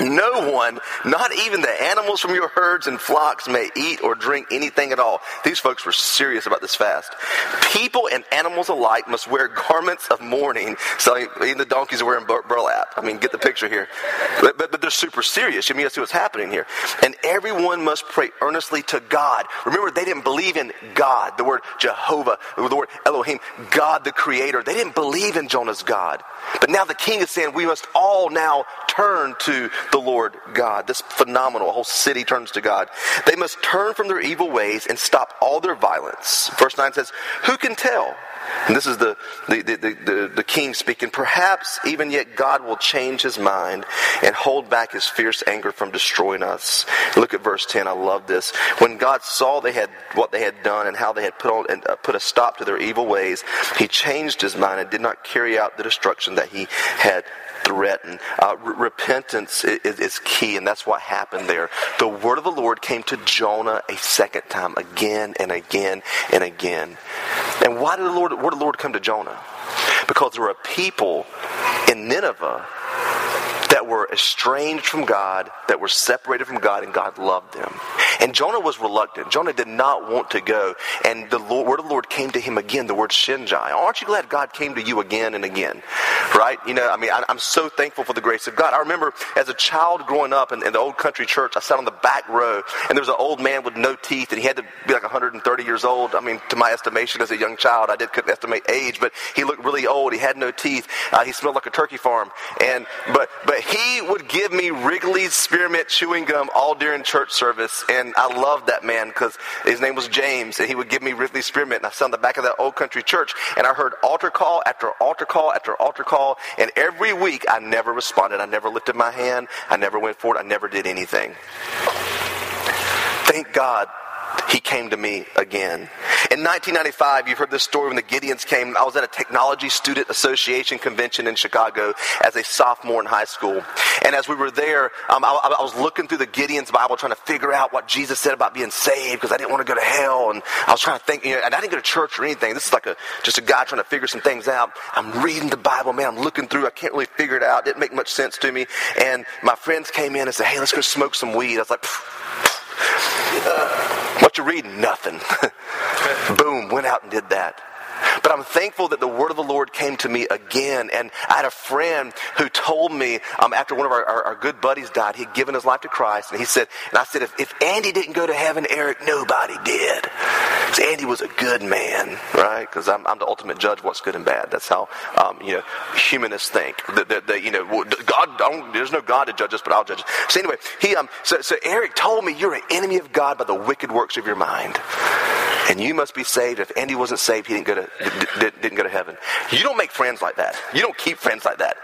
No 0.00 0.50
one, 0.52 0.78
not 1.04 1.34
even 1.34 1.60
the 1.60 1.82
animals 1.82 2.20
from 2.20 2.34
your 2.34 2.48
herds 2.48 2.86
and 2.86 3.00
flocks, 3.00 3.48
may 3.48 3.70
eat 3.76 4.02
or 4.02 4.14
drink 4.14 4.48
anything 4.50 4.92
at 4.92 4.98
all. 4.98 5.20
These 5.44 5.58
folks 5.58 5.84
were 5.84 5.92
serious 5.92 6.46
about 6.46 6.60
this 6.60 6.74
fast. 6.74 7.12
People 7.72 8.08
and 8.12 8.24
animals 8.32 8.68
alike 8.68 9.08
must 9.08 9.30
wear 9.30 9.48
garments 9.48 10.08
of 10.08 10.20
mourning. 10.20 10.76
So 10.98 11.16
even 11.42 11.58
the 11.58 11.64
donkeys 11.64 12.02
are 12.02 12.06
wearing 12.06 12.26
burlap. 12.26 12.94
I 12.96 13.00
mean, 13.00 13.18
get 13.18 13.32
the 13.32 13.38
picture 13.38 13.68
here. 13.68 13.88
But, 14.40 14.58
but, 14.58 14.70
but 14.70 14.80
they're 14.80 14.90
super 14.90 15.22
serious. 15.22 15.68
You 15.68 15.74
mean, 15.74 15.88
see 15.90 16.00
what's 16.00 16.12
happening 16.12 16.50
here. 16.50 16.66
And 17.02 17.14
everyone 17.24 17.84
must 17.84 18.04
pray 18.06 18.30
earnestly 18.40 18.82
to 18.84 19.00
God. 19.08 19.46
Remember, 19.66 19.90
they 19.90 20.04
didn't 20.04 20.24
believe 20.24 20.56
in 20.56 20.72
God, 20.94 21.36
the 21.36 21.44
word 21.44 21.60
Jehovah, 21.78 22.38
the 22.56 22.74
word 22.74 22.88
Elohim, 23.06 23.38
God 23.70 24.04
the 24.04 24.12
Creator. 24.12 24.62
They 24.62 24.74
didn't 24.74 24.94
believe 24.94 25.36
in 25.36 25.48
Jonah's 25.48 25.82
God. 25.82 26.22
But 26.60 26.70
now 26.70 26.84
the 26.84 26.94
king 26.94 27.20
is 27.20 27.30
saying 27.30 27.52
we 27.52 27.66
must 27.66 27.86
all 27.94 28.30
now 28.30 28.64
turn 28.98 29.34
to 29.38 29.70
the 29.92 29.98
Lord 29.98 30.34
God. 30.54 30.86
This 30.88 31.00
phenomenal. 31.00 31.70
A 31.70 31.72
whole 31.72 31.84
city 31.84 32.24
turns 32.24 32.50
to 32.52 32.60
God. 32.60 32.88
They 33.26 33.36
must 33.36 33.62
turn 33.62 33.94
from 33.94 34.08
their 34.08 34.20
evil 34.20 34.50
ways 34.50 34.86
and 34.86 34.98
stop 34.98 35.34
all 35.40 35.60
their 35.60 35.76
violence. 35.76 36.50
Verse 36.58 36.76
9 36.76 36.92
says, 36.94 37.12
Who 37.44 37.56
can 37.56 37.76
tell? 37.76 38.16
And 38.66 38.74
this 38.74 38.86
is 38.86 38.96
the, 38.96 39.16
the, 39.48 39.62
the, 39.62 39.76
the, 39.76 40.32
the 40.36 40.44
king 40.44 40.74
speaking. 40.74 41.10
Perhaps 41.10 41.80
even 41.86 42.10
yet 42.10 42.34
God 42.34 42.64
will 42.64 42.76
change 42.76 43.22
his 43.22 43.38
mind 43.38 43.84
and 44.22 44.34
hold 44.34 44.68
back 44.68 44.92
his 44.92 45.06
fierce 45.06 45.42
anger 45.46 45.70
from 45.70 45.90
destroying 45.90 46.42
us. 46.42 46.86
Look 47.16 47.34
at 47.34 47.44
verse 47.44 47.66
10. 47.66 47.86
I 47.86 47.92
love 47.92 48.26
this. 48.26 48.50
When 48.78 48.96
God 48.96 49.22
saw 49.22 49.60
they 49.60 49.72
had 49.72 49.90
what 50.14 50.32
they 50.32 50.40
had 50.40 50.62
done 50.62 50.86
and 50.86 50.96
how 50.96 51.12
they 51.12 51.22
had 51.22 51.38
put 51.38 51.52
on 51.52 51.66
and 51.68 51.86
uh, 51.86 51.96
put 51.96 52.14
a 52.14 52.20
stop 52.20 52.56
to 52.58 52.64
their 52.64 52.78
evil 52.78 53.06
ways, 53.06 53.44
he 53.78 53.86
changed 53.86 54.40
his 54.40 54.56
mind 54.56 54.80
and 54.80 54.90
did 54.90 55.00
not 55.00 55.24
carry 55.24 55.58
out 55.58 55.76
the 55.76 55.82
destruction 55.82 56.36
that 56.36 56.48
he 56.48 56.66
had 56.98 57.24
threatened. 57.68 58.18
Uh, 58.38 58.56
repentance 58.56 59.62
is, 59.62 60.00
is, 60.00 60.18
key, 60.20 60.56
and 60.56 60.66
that's 60.66 60.86
what 60.86 61.02
happened 61.02 61.48
there. 61.48 61.68
The 61.98 62.08
word 62.08 62.38
of 62.38 62.44
the 62.44 62.50
Lord 62.50 62.80
came 62.80 63.02
to 63.04 63.18
Jonah 63.18 63.82
a 63.90 63.96
second 63.98 64.42
time, 64.48 64.74
again 64.78 65.34
and 65.38 65.52
again 65.52 66.02
and 66.32 66.42
again. 66.42 66.96
And 67.62 67.78
why 67.78 67.96
did 67.96 68.06
the 68.06 68.12
Lord, 68.12 68.32
where 68.32 68.50
did 68.50 68.58
the 68.58 68.64
Lord 68.64 68.78
come 68.78 68.94
to 68.94 69.00
Jonah? 69.00 69.38
Because 70.06 70.32
there 70.32 70.42
were 70.42 70.54
people 70.54 71.26
in 71.90 72.08
Nineveh 72.08 72.66
that 73.70 73.86
were 73.86 74.08
estranged 74.12 74.86
from 74.86 75.04
God, 75.04 75.50
that 75.68 75.80
were 75.80 75.88
separated 75.88 76.46
from 76.46 76.58
God, 76.58 76.84
and 76.84 76.92
God 76.92 77.18
loved 77.18 77.54
them. 77.54 77.74
And 78.20 78.34
Jonah 78.34 78.60
was 78.60 78.80
reluctant. 78.80 79.30
Jonah 79.30 79.52
did 79.52 79.68
not 79.68 80.10
want 80.10 80.30
to 80.32 80.40
go. 80.40 80.74
And 81.04 81.30
the 81.30 81.38
Lord, 81.38 81.68
word 81.68 81.78
of 81.80 81.86
the 81.86 81.90
Lord 81.90 82.08
came 82.08 82.30
to 82.30 82.40
him 82.40 82.58
again, 82.58 82.86
the 82.86 82.94
word 82.94 83.10
Shinjai. 83.10 83.72
Aren't 83.72 84.00
you 84.00 84.06
glad 84.06 84.28
God 84.28 84.52
came 84.52 84.74
to 84.74 84.82
you 84.82 85.00
again 85.00 85.34
and 85.34 85.44
again? 85.44 85.82
Right? 86.34 86.58
You 86.66 86.74
know, 86.74 86.88
I 86.90 86.96
mean, 86.96 87.10
I, 87.10 87.24
am 87.28 87.38
so 87.38 87.68
thankful 87.68 88.04
for 88.04 88.12
the 88.12 88.20
grace 88.20 88.46
of 88.46 88.56
God. 88.56 88.74
I 88.74 88.80
remember 88.80 89.12
as 89.36 89.48
a 89.48 89.54
child 89.54 90.06
growing 90.06 90.32
up 90.32 90.52
in, 90.52 90.66
in, 90.66 90.72
the 90.72 90.78
old 90.78 90.96
country 90.96 91.26
church, 91.26 91.54
I 91.56 91.60
sat 91.60 91.78
on 91.78 91.84
the 91.84 91.90
back 91.90 92.28
row, 92.28 92.62
and 92.88 92.96
there 92.96 93.02
was 93.02 93.08
an 93.08 93.16
old 93.18 93.40
man 93.40 93.64
with 93.64 93.76
no 93.76 93.96
teeth, 93.96 94.32
and 94.32 94.40
he 94.40 94.46
had 94.46 94.56
to 94.56 94.64
be 94.86 94.92
like 94.92 95.02
130 95.02 95.64
years 95.64 95.84
old. 95.84 96.14
I 96.14 96.20
mean, 96.20 96.40
to 96.50 96.56
my 96.56 96.72
estimation 96.72 97.22
as 97.22 97.30
a 97.30 97.36
young 97.36 97.56
child, 97.56 97.90
I 97.90 97.96
did 97.96 98.12
couldn't 98.12 98.30
estimate 98.30 98.68
age, 98.68 99.00
but 99.00 99.12
he 99.36 99.44
looked 99.44 99.64
really 99.64 99.86
old. 99.86 100.12
He 100.12 100.18
had 100.18 100.36
no 100.36 100.50
teeth. 100.50 100.88
Uh, 101.12 101.24
he 101.24 101.32
smelled 101.32 101.54
like 101.54 101.66
a 101.66 101.70
turkey 101.70 101.96
farm. 101.96 102.30
And 102.64 102.86
but 103.12 103.28
but 103.46 103.57
he 103.60 104.00
would 104.00 104.28
give 104.28 104.52
me 104.52 104.70
Wrigley's 104.70 105.34
spearmint 105.34 105.88
chewing 105.88 106.24
gum 106.24 106.48
all 106.54 106.74
during 106.74 107.02
church 107.02 107.32
service, 107.32 107.84
and 107.88 108.14
I 108.16 108.34
loved 108.34 108.66
that 108.66 108.84
man 108.84 109.08
because 109.08 109.36
his 109.64 109.80
name 109.80 109.94
was 109.94 110.08
James, 110.08 110.58
and 110.58 110.68
he 110.68 110.74
would 110.74 110.88
give 110.88 111.02
me 111.02 111.12
Wrigley's 111.12 111.46
spearmint. 111.46 111.80
And 111.82 111.86
I 111.86 111.90
sat 111.90 112.06
on 112.06 112.10
the 112.10 112.18
back 112.18 112.36
of 112.36 112.44
that 112.44 112.56
old 112.58 112.76
country 112.76 113.02
church, 113.02 113.34
and 113.56 113.66
I 113.66 113.74
heard 113.74 113.94
altar 114.02 114.30
call 114.30 114.62
after 114.66 114.90
altar 115.00 115.24
call 115.24 115.52
after 115.52 115.74
altar 115.76 116.04
call, 116.04 116.38
and 116.58 116.70
every 116.76 117.12
week 117.12 117.44
I 117.48 117.58
never 117.58 117.92
responded. 117.92 118.40
I 118.40 118.46
never 118.46 118.68
lifted 118.68 118.96
my 118.96 119.10
hand. 119.10 119.48
I 119.68 119.76
never 119.76 119.98
went 119.98 120.18
forward. 120.18 120.38
I 120.38 120.42
never 120.42 120.68
did 120.68 120.86
anything. 120.86 121.34
Thank 123.24 123.52
God 123.52 123.88
he 124.50 124.60
came 124.60 124.90
to 124.90 124.96
me 124.96 125.26
again. 125.36 125.88
In 126.30 126.44
1995, 126.44 127.28
you've 127.28 127.38
heard 127.38 127.50
this 127.50 127.62
story 127.62 127.88
when 127.88 127.96
the 127.96 128.02
Gideons 128.02 128.46
came. 128.46 128.76
I 128.76 128.84
was 128.84 128.96
at 128.96 129.04
a 129.04 129.08
Technology 129.08 129.68
Student 129.68 130.10
Association 130.10 130.78
convention 130.78 131.26
in 131.26 131.36
Chicago 131.36 131.94
as 132.22 132.36
a 132.36 132.44
sophomore 132.44 133.00
in 133.00 133.06
high 133.06 133.24
school. 133.24 133.62
And 134.04 134.14
as 134.14 134.28
we 134.28 134.34
were 134.34 134.50
there, 134.50 134.90
um, 135.08 135.24
I, 135.24 135.54
I, 135.58 135.62
was 135.62 135.74
looking 135.76 136.06
through 136.06 136.18
the 136.18 136.26
Gideons 136.26 136.72
Bible 136.72 136.96
trying 136.96 137.12
to 137.12 137.20
figure 137.22 137.52
out 137.52 137.72
what 137.72 137.88
Jesus 137.88 138.18
said 138.18 138.34
about 138.34 138.54
being 138.54 138.70
saved 138.70 139.20
because 139.20 139.32
I 139.32 139.36
didn't 139.36 139.50
want 139.50 139.66
to 139.66 139.72
go 139.72 139.78
to 139.78 139.84
hell. 139.84 140.30
And 140.30 140.42
I 140.66 140.72
was 140.72 140.80
trying 140.80 140.98
to 140.98 141.04
think, 141.04 141.24
you 141.24 141.34
know, 141.34 141.42
and 141.44 141.54
I 141.54 141.60
didn't 141.60 141.72
go 141.72 141.78
to 141.78 141.82
church 141.82 142.18
or 142.18 142.24
anything. 142.24 142.54
This 142.54 142.66
is 142.66 142.72
like 142.72 142.86
a, 142.86 142.96
just 143.22 143.38
a 143.38 143.42
guy 143.42 143.64
trying 143.64 143.80
to 143.80 143.88
figure 143.88 144.06
some 144.06 144.20
things 144.20 144.48
out. 144.48 144.72
I'm 144.94 145.22
reading 145.22 145.48
the 145.48 145.56
Bible, 145.56 145.92
man. 145.92 146.08
I'm 146.08 146.18
looking 146.18 146.48
through. 146.48 146.66
I 146.66 146.70
can't 146.70 146.92
really 146.92 147.06
figure 147.06 147.36
it 147.36 147.42
out. 147.42 147.60
It 147.60 147.64
didn't 147.66 147.80
make 147.80 147.94
much 147.94 148.10
sense 148.10 148.38
to 148.38 148.52
me. 148.52 148.66
And 149.00 149.24
my 149.42 149.54
friends 149.54 149.90
came 149.90 150.14
in 150.16 150.22
and 150.22 150.34
said, 150.34 150.46
hey, 150.46 150.58
let's 150.58 150.72
go 150.72 150.80
smoke 150.80 151.14
some 151.14 151.34
weed. 151.34 151.56
I 151.56 151.60
was 151.60 151.70
like, 151.70 151.84
you 154.38 154.44
reading? 154.44 154.80
Nothing. 154.80 155.20
Boom, 156.36 156.68
went 156.68 156.86
out 156.86 157.02
and 157.02 157.10
did 157.10 157.28
that. 157.30 157.60
But 158.22 158.32
I'm 158.32 158.44
thankful 158.44 158.88
that 158.88 159.00
the 159.00 159.08
word 159.08 159.30
of 159.30 159.36
the 159.36 159.42
Lord 159.42 159.72
came 159.72 159.96
to 159.98 160.08
me 160.08 160.26
again. 160.30 160.90
And 160.92 161.10
I 161.28 161.34
had 161.34 161.44
a 161.44 161.50
friend 161.50 162.12
who 162.36 162.48
told 162.48 162.92
me 162.92 163.20
um, 163.38 163.52
after 163.52 163.74
one 163.74 163.86
of 163.86 163.92
our, 163.92 164.04
our, 164.04 164.24
our, 164.24 164.34
good 164.34 164.60
buddies 164.60 164.90
died, 164.90 165.16
he'd 165.16 165.34
given 165.34 165.54
his 165.54 165.64
life 165.64 165.80
to 165.82 165.88
Christ. 165.88 166.30
And 166.30 166.40
he 166.40 166.46
said, 166.46 166.68
and 166.90 166.98
I 166.98 167.04
said, 167.04 167.22
if, 167.22 167.38
if 167.40 167.54
Andy 167.62 167.92
didn't 167.92 168.12
go 168.12 168.26
to 168.26 168.34
heaven, 168.34 168.66
Eric, 168.70 168.98
nobody 169.04 169.54
did. 169.64 170.06
So 170.72 170.84
Andy 170.84 171.04
was 171.04 171.20
a 171.20 171.28
good 171.28 171.62
man, 171.62 172.18
right? 172.34 172.68
Because 172.68 172.88
I'm, 172.88 173.06
I'm, 173.06 173.18
the 173.18 173.26
ultimate 173.26 173.58
judge 173.58 173.80
of 173.80 173.84
what's 173.84 174.00
good 174.00 174.14
and 174.14 174.24
bad. 174.24 174.50
That's 174.50 174.68
how, 174.68 174.88
um, 175.16 175.38
you 175.42 175.54
know, 175.54 175.62
humanists 175.96 176.50
think. 176.50 176.76
That, 176.94 177.08
that, 177.08 177.26
that 177.26 177.42
you 177.42 177.50
know, 177.50 177.84
God, 178.06 178.72
there's 178.72 178.92
no 178.92 179.00
God 179.00 179.24
to 179.24 179.32
judge 179.32 179.54
us, 179.54 179.62
but 179.62 179.72
I'll 179.72 179.84
judge. 179.84 180.04
So 180.28 180.40
anyway, 180.40 180.56
he, 180.80 180.94
um, 180.94 181.08
so, 181.24 181.40
so 181.40 181.56
Eric 181.64 181.94
told 181.94 182.24
me 182.24 182.34
you're 182.38 182.54
an 182.54 182.62
enemy 182.70 182.98
of 182.98 183.12
God 183.12 183.38
by 183.38 183.44
the 183.44 183.54
wicked 183.54 183.90
works 183.90 184.16
of 184.16 184.26
your 184.26 184.36
mind 184.36 184.78
and 185.68 185.80
you 185.80 185.94
must 185.94 186.14
be 186.14 186.24
saved. 186.24 186.60
If 186.60 186.72
Andy 186.76 186.94
wasn't 186.94 187.20
saved, 187.20 187.46
he 187.46 187.54
didn't 187.54 187.66
go 187.66 187.74
to, 187.74 188.52
didn't 188.60 188.76
go 188.76 188.82
to 188.82 188.88
heaven. 188.88 189.16
You 189.52 189.62
don't 189.62 189.76
make 189.76 189.90
friends 189.90 190.22
like 190.22 190.36
that. 190.36 190.56
You 190.74 190.80
don't 190.80 190.96
keep 190.96 191.18
friends 191.18 191.44
like 191.44 191.58
that. 191.58 191.76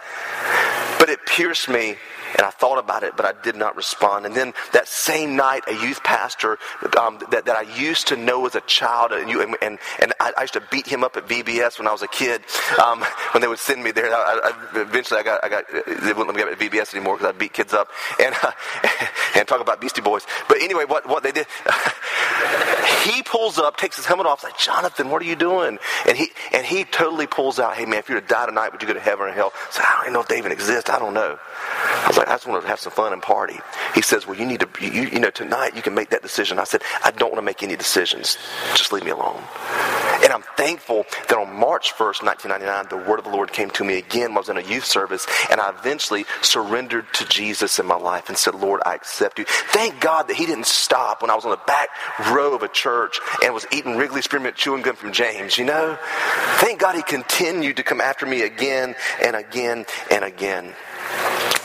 But 0.98 1.10
it 1.10 1.24
pierced 1.26 1.68
me 1.68 1.96
and 2.36 2.42
I 2.42 2.50
thought 2.50 2.78
about 2.78 3.02
it, 3.02 3.16
but 3.16 3.26
I 3.26 3.32
did 3.42 3.56
not 3.56 3.76
respond. 3.76 4.26
And 4.26 4.34
then 4.34 4.54
that 4.72 4.88
same 4.88 5.36
night, 5.36 5.62
a 5.68 5.72
youth 5.72 6.02
pastor 6.02 6.58
um, 7.00 7.20
that, 7.30 7.44
that 7.46 7.56
I 7.56 7.62
used 7.62 8.08
to 8.08 8.16
know 8.16 8.44
as 8.46 8.54
a 8.54 8.60
child, 8.62 9.12
and, 9.12 9.30
you, 9.30 9.40
and, 9.40 9.56
and, 9.62 9.78
and 10.00 10.12
I, 10.18 10.32
I, 10.36 10.42
used 10.42 10.54
to 10.54 10.62
beat 10.70 10.86
him 10.86 11.04
up 11.04 11.16
at 11.16 11.28
VBS 11.28 11.78
when 11.78 11.86
I 11.86 11.92
was 11.92 12.02
a 12.02 12.08
kid, 12.08 12.42
um, 12.82 13.00
when 13.32 13.40
they 13.40 13.46
would 13.46 13.58
send 13.58 13.84
me 13.84 13.92
there. 13.92 14.12
I, 14.12 14.52
I, 14.52 14.80
eventually, 14.80 15.20
I 15.20 15.22
got, 15.22 15.44
I 15.44 15.48
got, 15.48 15.64
they 15.72 16.12
wouldn't 16.12 16.26
let 16.26 16.34
me 16.34 16.42
get 16.42 16.48
at 16.48 16.58
VBS 16.58 16.94
anymore 16.94 17.16
because 17.16 17.34
I 17.34 17.38
beat 17.38 17.52
kids 17.52 17.72
up 17.72 17.88
and, 18.20 18.34
uh, 18.42 18.50
and 19.34 19.46
talk 19.46 19.60
about 19.60 19.80
Beastie 19.80 20.02
Boys. 20.02 20.26
But 20.48 20.62
anyway, 20.62 20.84
what, 20.84 21.08
what 21.08 21.22
they 21.22 21.32
did, 21.32 21.46
he 23.04 23.22
pulls 23.22 23.58
up, 23.58 23.76
takes 23.76 23.96
his 23.96 24.06
helmet 24.06 24.26
off, 24.26 24.44
like, 24.44 24.58
Jonathan, 24.58 25.10
what 25.10 25.22
are 25.22 25.26
you 25.26 25.36
doing? 25.36 25.78
And 26.06 26.16
he, 26.16 26.30
and 26.52 26.64
he 26.64 26.84
totally 26.84 27.26
pulls 27.26 27.58
out, 27.58 27.74
hey 27.74 27.84
man, 27.84 27.98
if 27.98 28.08
you 28.08 28.14
were 28.14 28.20
to 28.20 28.26
die 28.26 28.46
tonight, 28.46 28.72
would 28.72 28.82
you 28.82 28.88
go 28.88 28.94
to 28.94 29.00
heaven 29.00 29.26
or 29.26 29.32
hell? 29.32 29.52
So 29.70 29.82
I 29.82 29.92
don't 29.94 30.02
even 30.04 30.12
know 30.14 30.20
if 30.20 30.28
they 30.28 30.38
even 30.38 30.52
exist. 30.52 30.90
I 30.90 30.98
don't 30.98 31.14
know. 31.14 31.38
I 31.70 32.08
was 32.08 32.16
like, 32.16 32.28
I 32.28 32.32
just 32.32 32.46
want 32.46 32.62
to 32.62 32.68
have 32.68 32.80
some 32.80 32.92
fun 32.92 33.12
and 33.12 33.22
party. 33.22 33.58
He 33.94 34.02
says, 34.02 34.26
well, 34.26 34.38
you 34.38 34.46
need 34.46 34.60
to, 34.60 34.68
you, 34.80 35.08
you 35.08 35.20
know, 35.20 35.30
tonight 35.30 35.74
you 35.74 35.82
can 35.82 35.94
make 35.94 36.10
that 36.10 36.22
decision. 36.22 36.58
I 36.58 36.64
said, 36.64 36.82
I 37.02 37.10
don't 37.10 37.30
want 37.30 37.38
to 37.38 37.42
make 37.42 37.62
any 37.62 37.76
decisions. 37.76 38.38
Just 38.74 38.92
leave 38.92 39.04
me 39.04 39.10
alone. 39.10 39.42
And 40.22 40.32
I'm 40.32 40.42
thankful 40.56 41.04
that 41.28 41.36
on 41.36 41.54
March 41.54 41.92
1st, 41.94 42.22
1999, 42.22 42.86
the 42.88 43.10
word 43.10 43.18
of 43.18 43.24
the 43.24 43.30
Lord 43.30 43.52
came 43.52 43.70
to 43.70 43.84
me 43.84 43.98
again 43.98 44.32
I 44.32 44.38
was 44.38 44.48
in 44.48 44.56
a 44.56 44.62
youth 44.62 44.84
service, 44.84 45.26
and 45.50 45.60
I 45.60 45.70
eventually 45.70 46.24
surrendered 46.42 47.06
to 47.14 47.26
Jesus 47.28 47.78
in 47.78 47.86
my 47.86 47.96
life 47.96 48.28
and 48.28 48.36
said, 48.36 48.54
Lord, 48.54 48.80
I 48.84 48.94
accept 48.94 49.23
Thank 49.32 50.00
God 50.00 50.28
that 50.28 50.36
He 50.36 50.46
didn't 50.46 50.66
stop 50.66 51.22
when 51.22 51.30
I 51.30 51.34
was 51.34 51.44
on 51.44 51.50
the 51.50 51.60
back 51.66 51.88
row 52.30 52.54
of 52.54 52.62
a 52.62 52.68
church 52.68 53.18
and 53.42 53.54
was 53.54 53.66
eating 53.72 53.96
Wrigley 53.96 54.22
Spearmint 54.22 54.56
chewing 54.56 54.82
gum 54.82 54.96
from 54.96 55.12
James, 55.12 55.58
you 55.58 55.64
know? 55.64 55.98
Thank 56.58 56.80
God 56.80 56.94
He 56.94 57.02
continued 57.02 57.76
to 57.76 57.82
come 57.82 58.00
after 58.00 58.26
me 58.26 58.42
again 58.42 58.94
and 59.22 59.36
again 59.36 59.86
and 60.10 60.24
again. 60.24 60.74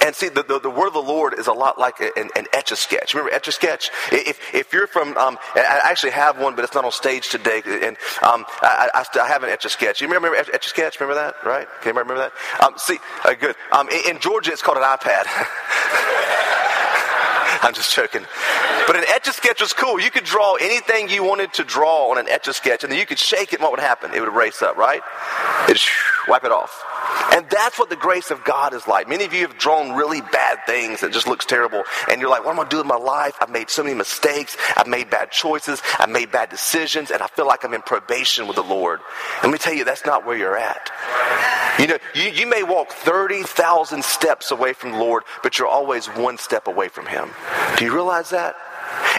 And 0.02 0.16
see, 0.16 0.30
the, 0.30 0.44
the, 0.44 0.60
the, 0.60 0.70
word 0.70 0.88
of 0.88 0.94
the 0.94 1.02
Lord 1.02 1.38
is 1.38 1.48
a 1.48 1.54
lot 1.54 1.78
like 1.78 2.00
an, 2.00 2.30
an 2.36 2.48
etch 2.54 2.72
a 2.72 2.76
sketch. 2.76 3.14
Remember 3.14 3.36
etch 3.36 3.48
a 3.48 3.52
sketch? 3.52 3.92
If, 4.12 4.56
if 4.56 4.72
you're 4.72 4.88
from, 4.88 5.18
um, 5.18 5.38
I 5.56 5.82
actually 5.84 6.12
have 6.14 6.40
one, 6.40 6.56
but 6.56 6.64
it's 6.64 6.74
not 6.74 6.86
on 6.86 6.92
stage 6.92 7.30
today. 7.30 7.62
And 7.66 7.98
um, 8.22 8.46
I, 8.62 8.90
I, 8.94 9.20
I, 9.20 9.28
have 9.28 9.44
an 9.44 9.50
etch 9.50 9.66
a 9.66 9.70
sketch. 9.70 10.00
You 10.00 10.08
remember 10.08 10.36
etch 10.36 10.66
a 10.66 10.70
sketch? 10.70 11.00
Remember 11.00 11.22
that? 11.22 11.36
Right? 11.46 11.68
Can 11.82 11.94
you 11.94 12.00
remember 12.00 12.18
that? 12.18 12.32
Um, 12.64 12.74
see, 12.78 12.98
uh, 13.26 13.34
good. 13.34 13.56
Um, 13.72 13.90
in 14.08 14.20
Georgia, 14.20 14.52
it's 14.52 14.62
called 14.62 14.78
an 14.78 14.84
iPad. 14.84 15.26
I'm 17.62 17.74
just 17.74 17.94
joking. 17.96 18.26
But 18.88 18.96
an 18.96 19.04
etch 19.10 19.28
a 19.28 19.34
sketch 19.34 19.62
was 19.62 19.74
cool. 19.74 20.00
You 20.00 20.10
could 20.10 20.24
draw 20.24 20.56
anything 20.56 21.10
you 21.10 21.24
wanted 21.24 21.54
to 21.54 21.64
draw 21.64 22.12
on 22.12 22.18
an 22.18 22.28
etch 22.30 22.48
a 22.48 22.54
sketch, 22.54 22.84
and 22.84 22.92
then 22.92 23.00
you 23.00 23.06
could 23.06 23.20
shake 23.20 23.54
it, 23.54 23.56
and 23.56 23.64
what 23.64 23.72
would 23.72 23.80
happen? 23.80 24.14
It 24.14 24.20
would 24.20 24.30
erase 24.30 24.62
up, 24.62 24.78
right? 24.78 25.02
It'd 25.70 25.82
wipe 26.28 26.44
it 26.44 26.52
off. 26.52 26.84
And 27.34 27.50
that's 27.50 27.78
what 27.78 27.90
the 27.90 27.96
grace 27.96 28.32
of 28.32 28.44
God 28.44 28.74
is 28.74 28.88
like. 28.88 29.08
Many 29.08 29.26
of 29.26 29.34
you 29.34 29.42
have 29.42 29.58
drawn 29.58 29.96
really 29.96 30.22
bad 30.22 30.60
things 30.66 31.02
that 31.02 31.12
just 31.12 31.28
looks 31.28 31.46
terrible. 31.46 31.84
And 32.10 32.22
you're 32.22 32.30
like, 32.30 32.46
what 32.46 32.52
am 32.52 32.60
I 32.60 32.64
going 32.64 32.70
to 32.70 32.74
do 32.76 32.78
with 32.78 32.88
my 32.88 32.96
life? 32.96 33.36
I've 33.42 33.50
made 33.50 33.70
so 33.70 33.84
many 33.84 33.96
mistakes. 33.96 34.58
I've 34.76 34.88
made 34.88 35.10
bad 35.10 35.32
choices. 35.32 35.82
I've 36.00 36.10
made 36.10 36.32
bad 36.32 36.50
decisions. 36.50 37.12
And 37.12 37.22
I 37.22 37.28
feel 37.28 37.48
like 37.48 37.64
I'm 37.64 37.74
in 37.74 37.82
probation 37.82 38.48
with 38.48 38.56
the 38.56 38.64
Lord. 38.64 39.00
Let 39.44 39.52
me 39.52 39.58
tell 39.58 39.74
you, 39.74 39.84
that's 39.84 40.06
not 40.06 40.26
where 40.26 40.38
you're 40.38 40.58
at. 40.58 40.90
You 41.80 41.88
know, 41.88 41.98
you, 42.14 42.24
you 42.24 42.48
may 42.48 42.64
walk 42.64 42.92
30,000 42.92 44.04
steps 44.04 44.52
away 44.52 44.74
from 44.74 44.92
the 44.92 44.98
Lord, 44.98 45.24
but 45.44 45.58
you're 45.58 45.68
always 45.68 46.08
one 46.08 46.38
step 46.38 46.68
away 46.68 46.90
from 46.90 47.06
Him. 47.06 47.30
Do 47.78 47.86
you 47.86 47.94
realize 47.94 48.32
that? 48.32 48.56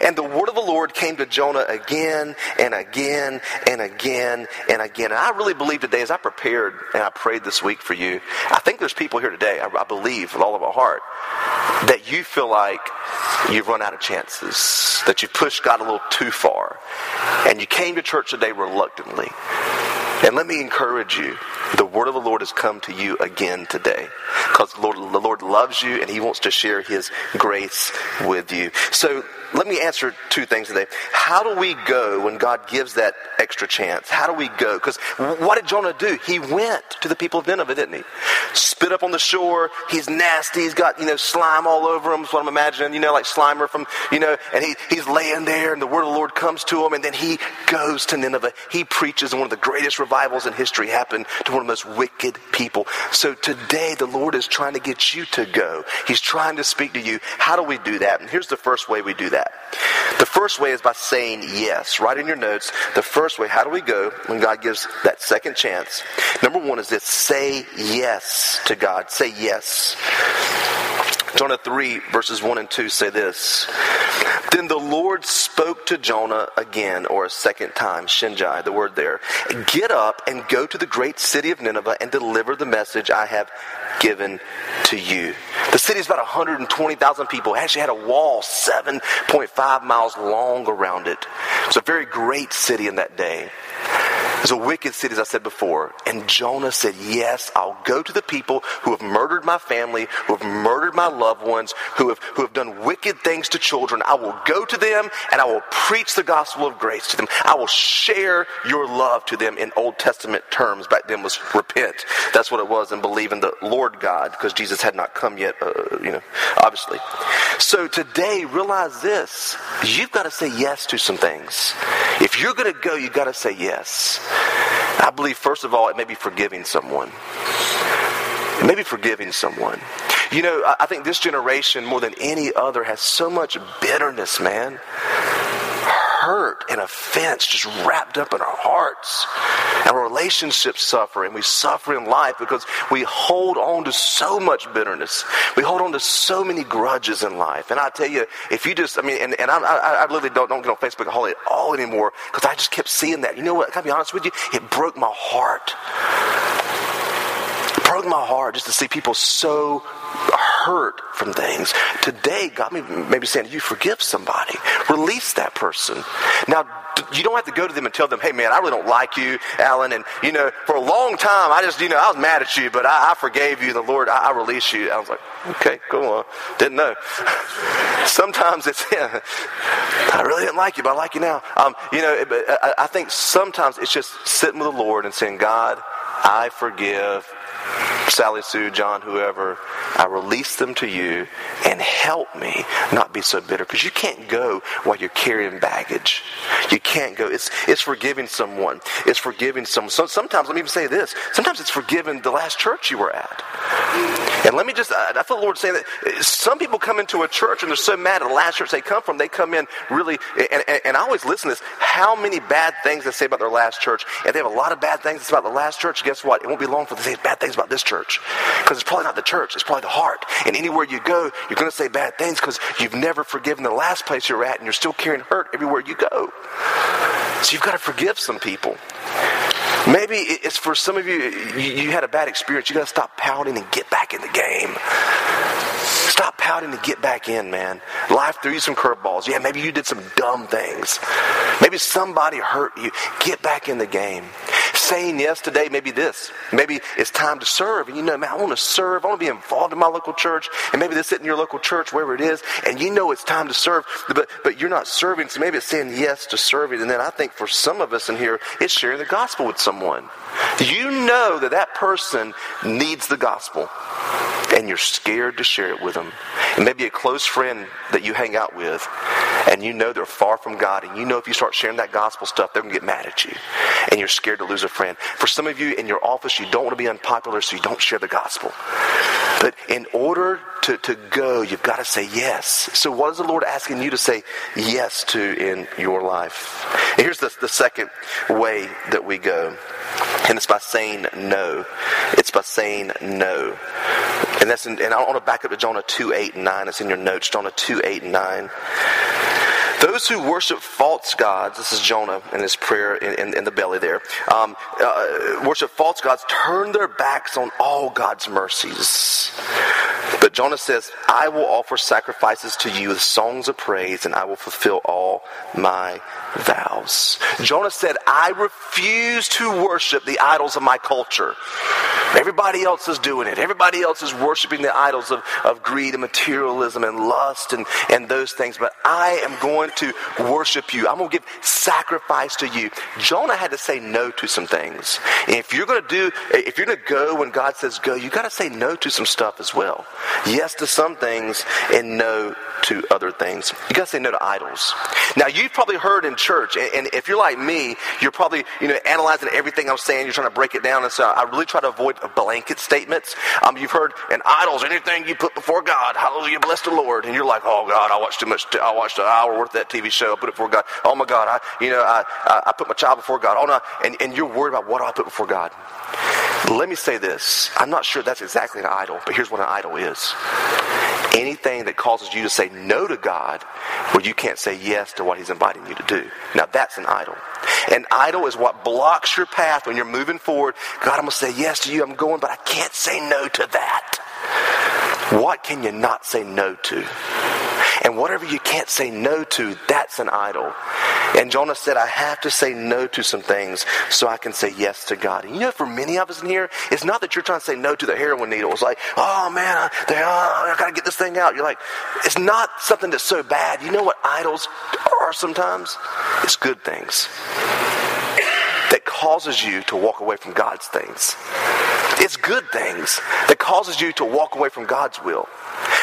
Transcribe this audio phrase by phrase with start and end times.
[0.03, 4.83] And the word of the Lord came to Jonah again and again and again and
[4.83, 5.11] again.
[5.11, 8.21] And I really believe today, as I prepared and I prayed this week for you,
[8.51, 11.01] I think there's people here today, I, I believe with all of our heart,
[11.87, 12.81] that you feel like
[13.51, 16.79] you've run out of chances, that you've pushed God a little too far,
[17.47, 19.29] and you came to church today reluctantly.
[20.23, 21.37] And let me encourage you.
[21.77, 24.09] The word of the Lord has come to you again today.
[24.49, 28.53] Because the Lord, the Lord loves you and He wants to share His grace with
[28.53, 28.71] you.
[28.91, 30.87] So let me answer two things today.
[31.13, 34.09] How do we go when God gives that extra chance?
[34.09, 34.75] How do we go?
[34.79, 36.19] Because what did Jonah do?
[36.27, 38.03] He went to the people of Nineveh, didn't he?
[38.55, 39.71] Spit up on the shore.
[39.89, 40.61] He's nasty.
[40.61, 42.23] He's got, you know, slime all over him.
[42.23, 45.45] That's what I'm imagining, you know, like Slimer from, you know, and he, he's laying
[45.45, 48.17] there and the word of the Lord comes to him and then he goes to
[48.17, 48.53] Nineveh.
[48.71, 51.71] He preaches and one of the greatest revivals in history happened to one of the
[51.73, 52.87] most wicked people.
[53.13, 55.85] So today the Lord is trying to get you to go.
[56.07, 57.19] He's trying to speak to you.
[57.39, 58.21] How do we do that?
[58.21, 59.53] And here's the first way we do that that?
[60.19, 62.01] The first way is by saying yes.
[62.01, 63.49] Write in your notes the first way.
[63.49, 66.03] How do we go when God gives that second chance?
[66.43, 69.11] Number one is this say yes to God.
[69.11, 69.97] Say yes.
[71.37, 73.67] Jonah 3, verses 1 and 2 say this
[74.53, 79.21] Then the Lord spoke to Jonah again, or a second time, Shinjai, the word there.
[79.73, 83.27] Get up and go to the great city of Nineveh and deliver the message I
[83.27, 83.51] have
[84.01, 84.41] given
[84.85, 85.35] to you.
[85.73, 87.55] The city is about 120,000 people.
[87.55, 91.19] It actually had a wall 7.5 miles long around it.
[91.21, 93.51] It was a very great city in that day.
[94.43, 95.93] It's a wicked city, as I said before.
[96.07, 100.37] And Jonah said, Yes, I'll go to the people who have murdered my family, who
[100.37, 104.03] have murdered my loved ones, who have, who have done wicked things to children.
[104.07, 107.27] I will go to them and I will preach the gospel of grace to them.
[107.45, 110.87] I will share your love to them in Old Testament terms.
[110.87, 112.05] Back then was repent.
[112.33, 115.39] That's what it was and believe in the Lord God because Jesus had not come
[115.39, 116.23] yet, uh, you know,
[116.57, 116.99] obviously.
[117.59, 119.57] So today, realize this.
[119.85, 121.75] You've got to say yes to some things.
[122.21, 124.21] If you're going to go, you've got to say yes.
[125.01, 127.11] I believe, first of all, it may be forgiving someone.
[128.61, 129.81] It may be forgiving someone.
[130.31, 134.79] You know, I think this generation, more than any other, has so much bitterness, man.
[136.21, 139.27] Hurt and offense just wrapped up in our hearts.
[139.91, 144.73] Our relationships suffer and we suffer in life because we hold on to so much
[144.75, 145.25] bitterness.
[145.57, 147.71] We hold on to so many grudges in life.
[147.71, 150.35] And I tell you, if you just, I mean, and, and I, I, I literally
[150.35, 153.39] don't, don't get on Facebook at all anymore because I just kept seeing that.
[153.39, 153.71] You know what?
[153.71, 155.73] I gotta be honest with you, it broke my heart.
[157.79, 159.83] It broke my heart just to see people so
[160.65, 161.73] hurt from things.
[162.03, 164.55] Today, God may, may be saying, you forgive somebody.
[164.89, 166.03] Release that person.
[166.49, 166.67] Now,
[167.15, 168.87] you don't have to go to them and tell them, hey man, I really don't
[168.87, 169.93] like you, Alan.
[169.93, 172.57] And you know, for a long time, I just, you know, I was mad at
[172.57, 173.73] you, but I, I forgave you.
[173.73, 174.91] The Lord, I, I release you.
[174.91, 176.25] I was like, okay, go on.
[176.59, 176.95] Didn't know.
[178.07, 179.21] sometimes it's, yeah,
[180.13, 181.43] I really didn't like you, but I like you now.
[181.57, 182.25] Um, you know,
[182.63, 185.79] I, I think sometimes it's just sitting with the Lord and saying, God,
[186.23, 187.33] I forgive
[188.11, 189.57] Sally Sue, John, whoever,
[189.97, 191.27] I release them to you
[191.65, 193.65] and help me not be so bitter.
[193.65, 196.23] Because you can't go while you're carrying baggage.
[196.71, 197.29] You can't go.
[197.29, 198.81] It's, it's forgiving someone.
[199.07, 199.91] It's forgiving someone.
[199.91, 201.15] So sometimes, let me even say this.
[201.33, 203.43] Sometimes it's forgiving the last church you were at.
[204.45, 207.23] And let me just, I feel the Lord saying that eh, some people come into
[207.23, 209.55] a church and they're so mad at the last church they come from, they come
[209.55, 213.05] in really, eh, and, and, and I always listen to this, how many bad things
[213.05, 214.05] they say about their last church.
[214.25, 216.05] And they have a lot of bad things about the last church.
[216.05, 216.43] Guess what?
[216.43, 218.21] It won't be long for they say bad things about this church.
[218.63, 220.25] Because it's probably not the church, it's probably the heart.
[220.47, 223.71] And anywhere you go, you're going to say bad things because you've never forgiven the
[223.71, 226.33] last place you're at and you're still carrying hurt everywhere you go.
[227.43, 228.77] So you've got to forgive some people.
[229.87, 232.69] Maybe it's for some of you, you had a bad experience.
[232.69, 234.77] You got to stop pouting and get back in the game.
[236.11, 237.81] Stop pouting and get back in, man.
[238.11, 239.27] Life threw you some curveballs.
[239.27, 240.99] Yeah, maybe you did some dumb things.
[241.63, 242.91] Maybe somebody hurt you.
[243.25, 244.25] Get back in the game.
[244.91, 246.33] Saying yes today, maybe this.
[246.53, 247.87] Maybe it's time to serve.
[247.87, 249.05] And you know, man, I want to serve.
[249.05, 250.49] I want to be involved in my local church.
[250.73, 252.43] And maybe this in your local church, wherever it is.
[252.67, 255.29] And you know it's time to serve, but, but you're not serving.
[255.29, 256.81] So maybe it's saying yes to serving.
[256.81, 259.59] And then I think for some of us in here, it's sharing the gospel with
[259.59, 260.09] someone.
[260.59, 263.69] You know that that person needs the gospel
[264.57, 266.13] and you're scared to share it with them.
[266.57, 268.87] And maybe a close friend that you hang out with,
[269.49, 271.93] and you know they're far from God, and you know if you start sharing that
[271.93, 273.33] gospel stuff, they're going to get mad at you,
[273.91, 274.97] and you're scared to lose a friend.
[274.99, 277.63] For some of you in your office, you don't want to be unpopular, so you
[277.63, 278.53] don't share the gospel.
[279.41, 282.47] But in order to, to go, you've got to say yes.
[282.79, 284.23] So, what is the Lord asking you to say
[284.55, 286.67] yes to in your life?
[286.97, 287.91] And here's the, the second
[288.29, 289.57] way that we go,
[290.29, 291.65] and it's by saying no.
[292.13, 293.57] It's by saying no.
[294.41, 296.69] And that's in, and I want to back up to Jonah 2, 8, and 9.
[296.69, 298.51] It's in your notes, Jonah 2, 8, and 9.
[299.81, 303.51] Those who worship false gods, this is Jonah in his prayer in, in, in the
[303.51, 309.33] belly there, um, uh, worship false gods, turn their backs on all God's mercies.
[310.21, 314.25] But Jonah says, I will offer sacrifices to you with songs of praise, and I
[314.25, 315.23] will fulfill all
[315.57, 316.01] my
[316.37, 317.19] vows.
[317.43, 321.35] Jonah said, I refuse to worship the idols of my culture.
[322.17, 323.39] Everybody else is doing it.
[323.39, 328.09] Everybody else is worshiping the idols of, of greed and materialism and lust and, and
[328.09, 328.59] those things.
[328.59, 330.89] But I am going to worship you.
[330.89, 332.71] I'm going to give sacrifice to you.
[332.99, 334.99] Jonah had to say no to some things.
[335.27, 337.95] And if you're going to do, if you're going to go when God says go,
[337.95, 339.87] you got to say no to some stuff as well.
[340.27, 343.53] Yes to some things and no to other things.
[343.69, 344.75] You got to say no to idols.
[345.17, 348.79] Now, you've probably heard in church, and if you're like me, you're probably, you know,
[348.87, 350.07] analyzing everything I'm saying.
[350.07, 350.83] You're trying to break it down.
[350.83, 353.15] And so I really try to avoid blanket statements.
[353.47, 357.05] Um, you've heard, and idols, anything you put before God, hallelujah, bless the Lord.
[357.05, 359.55] And you're like, oh God, I watched too much, I watched an hour worth of
[359.55, 360.13] that TV show.
[360.13, 360.65] I put it before God.
[360.85, 363.37] Oh my God, I, you know, I, I, I put my child before God.
[363.39, 365.53] Oh no, and, and you're worried about what I put before God.
[366.49, 367.51] Let me say this.
[367.57, 370.15] I'm not sure that's exactly an idol, but here's what an idol is
[371.15, 373.43] anything that causes you to say no to God
[373.93, 376.09] where you can't say yes to what He's inviting you to do.
[376.35, 377.17] Now, that's an idol.
[377.73, 380.55] An idol is what blocks your path when you're moving forward.
[380.83, 381.83] God, I'm going to say yes to you.
[381.83, 383.99] I'm going, but I can't say no to that.
[385.13, 386.87] What can you not say no to?
[388.01, 390.55] Whatever you can't say no to, that's an idol.
[391.19, 394.55] And Jonah said, I have to say no to some things so I can say
[394.57, 395.27] yes to God.
[395.27, 397.45] And you know, for many of us in here, it's not that you're trying to
[397.45, 398.53] say no to the heroin needle.
[398.53, 401.35] It's like, oh man, I, they, oh, I got to get this thing out.
[401.35, 401.59] You're like,
[402.07, 403.63] it's not something that's so bad.
[403.63, 404.49] You know what idols
[405.03, 405.77] are sometimes?
[406.23, 407.07] It's good things
[408.71, 411.17] that causes you to walk away from God's things.
[411.99, 415.29] It's good things that causes you to walk away from God's will.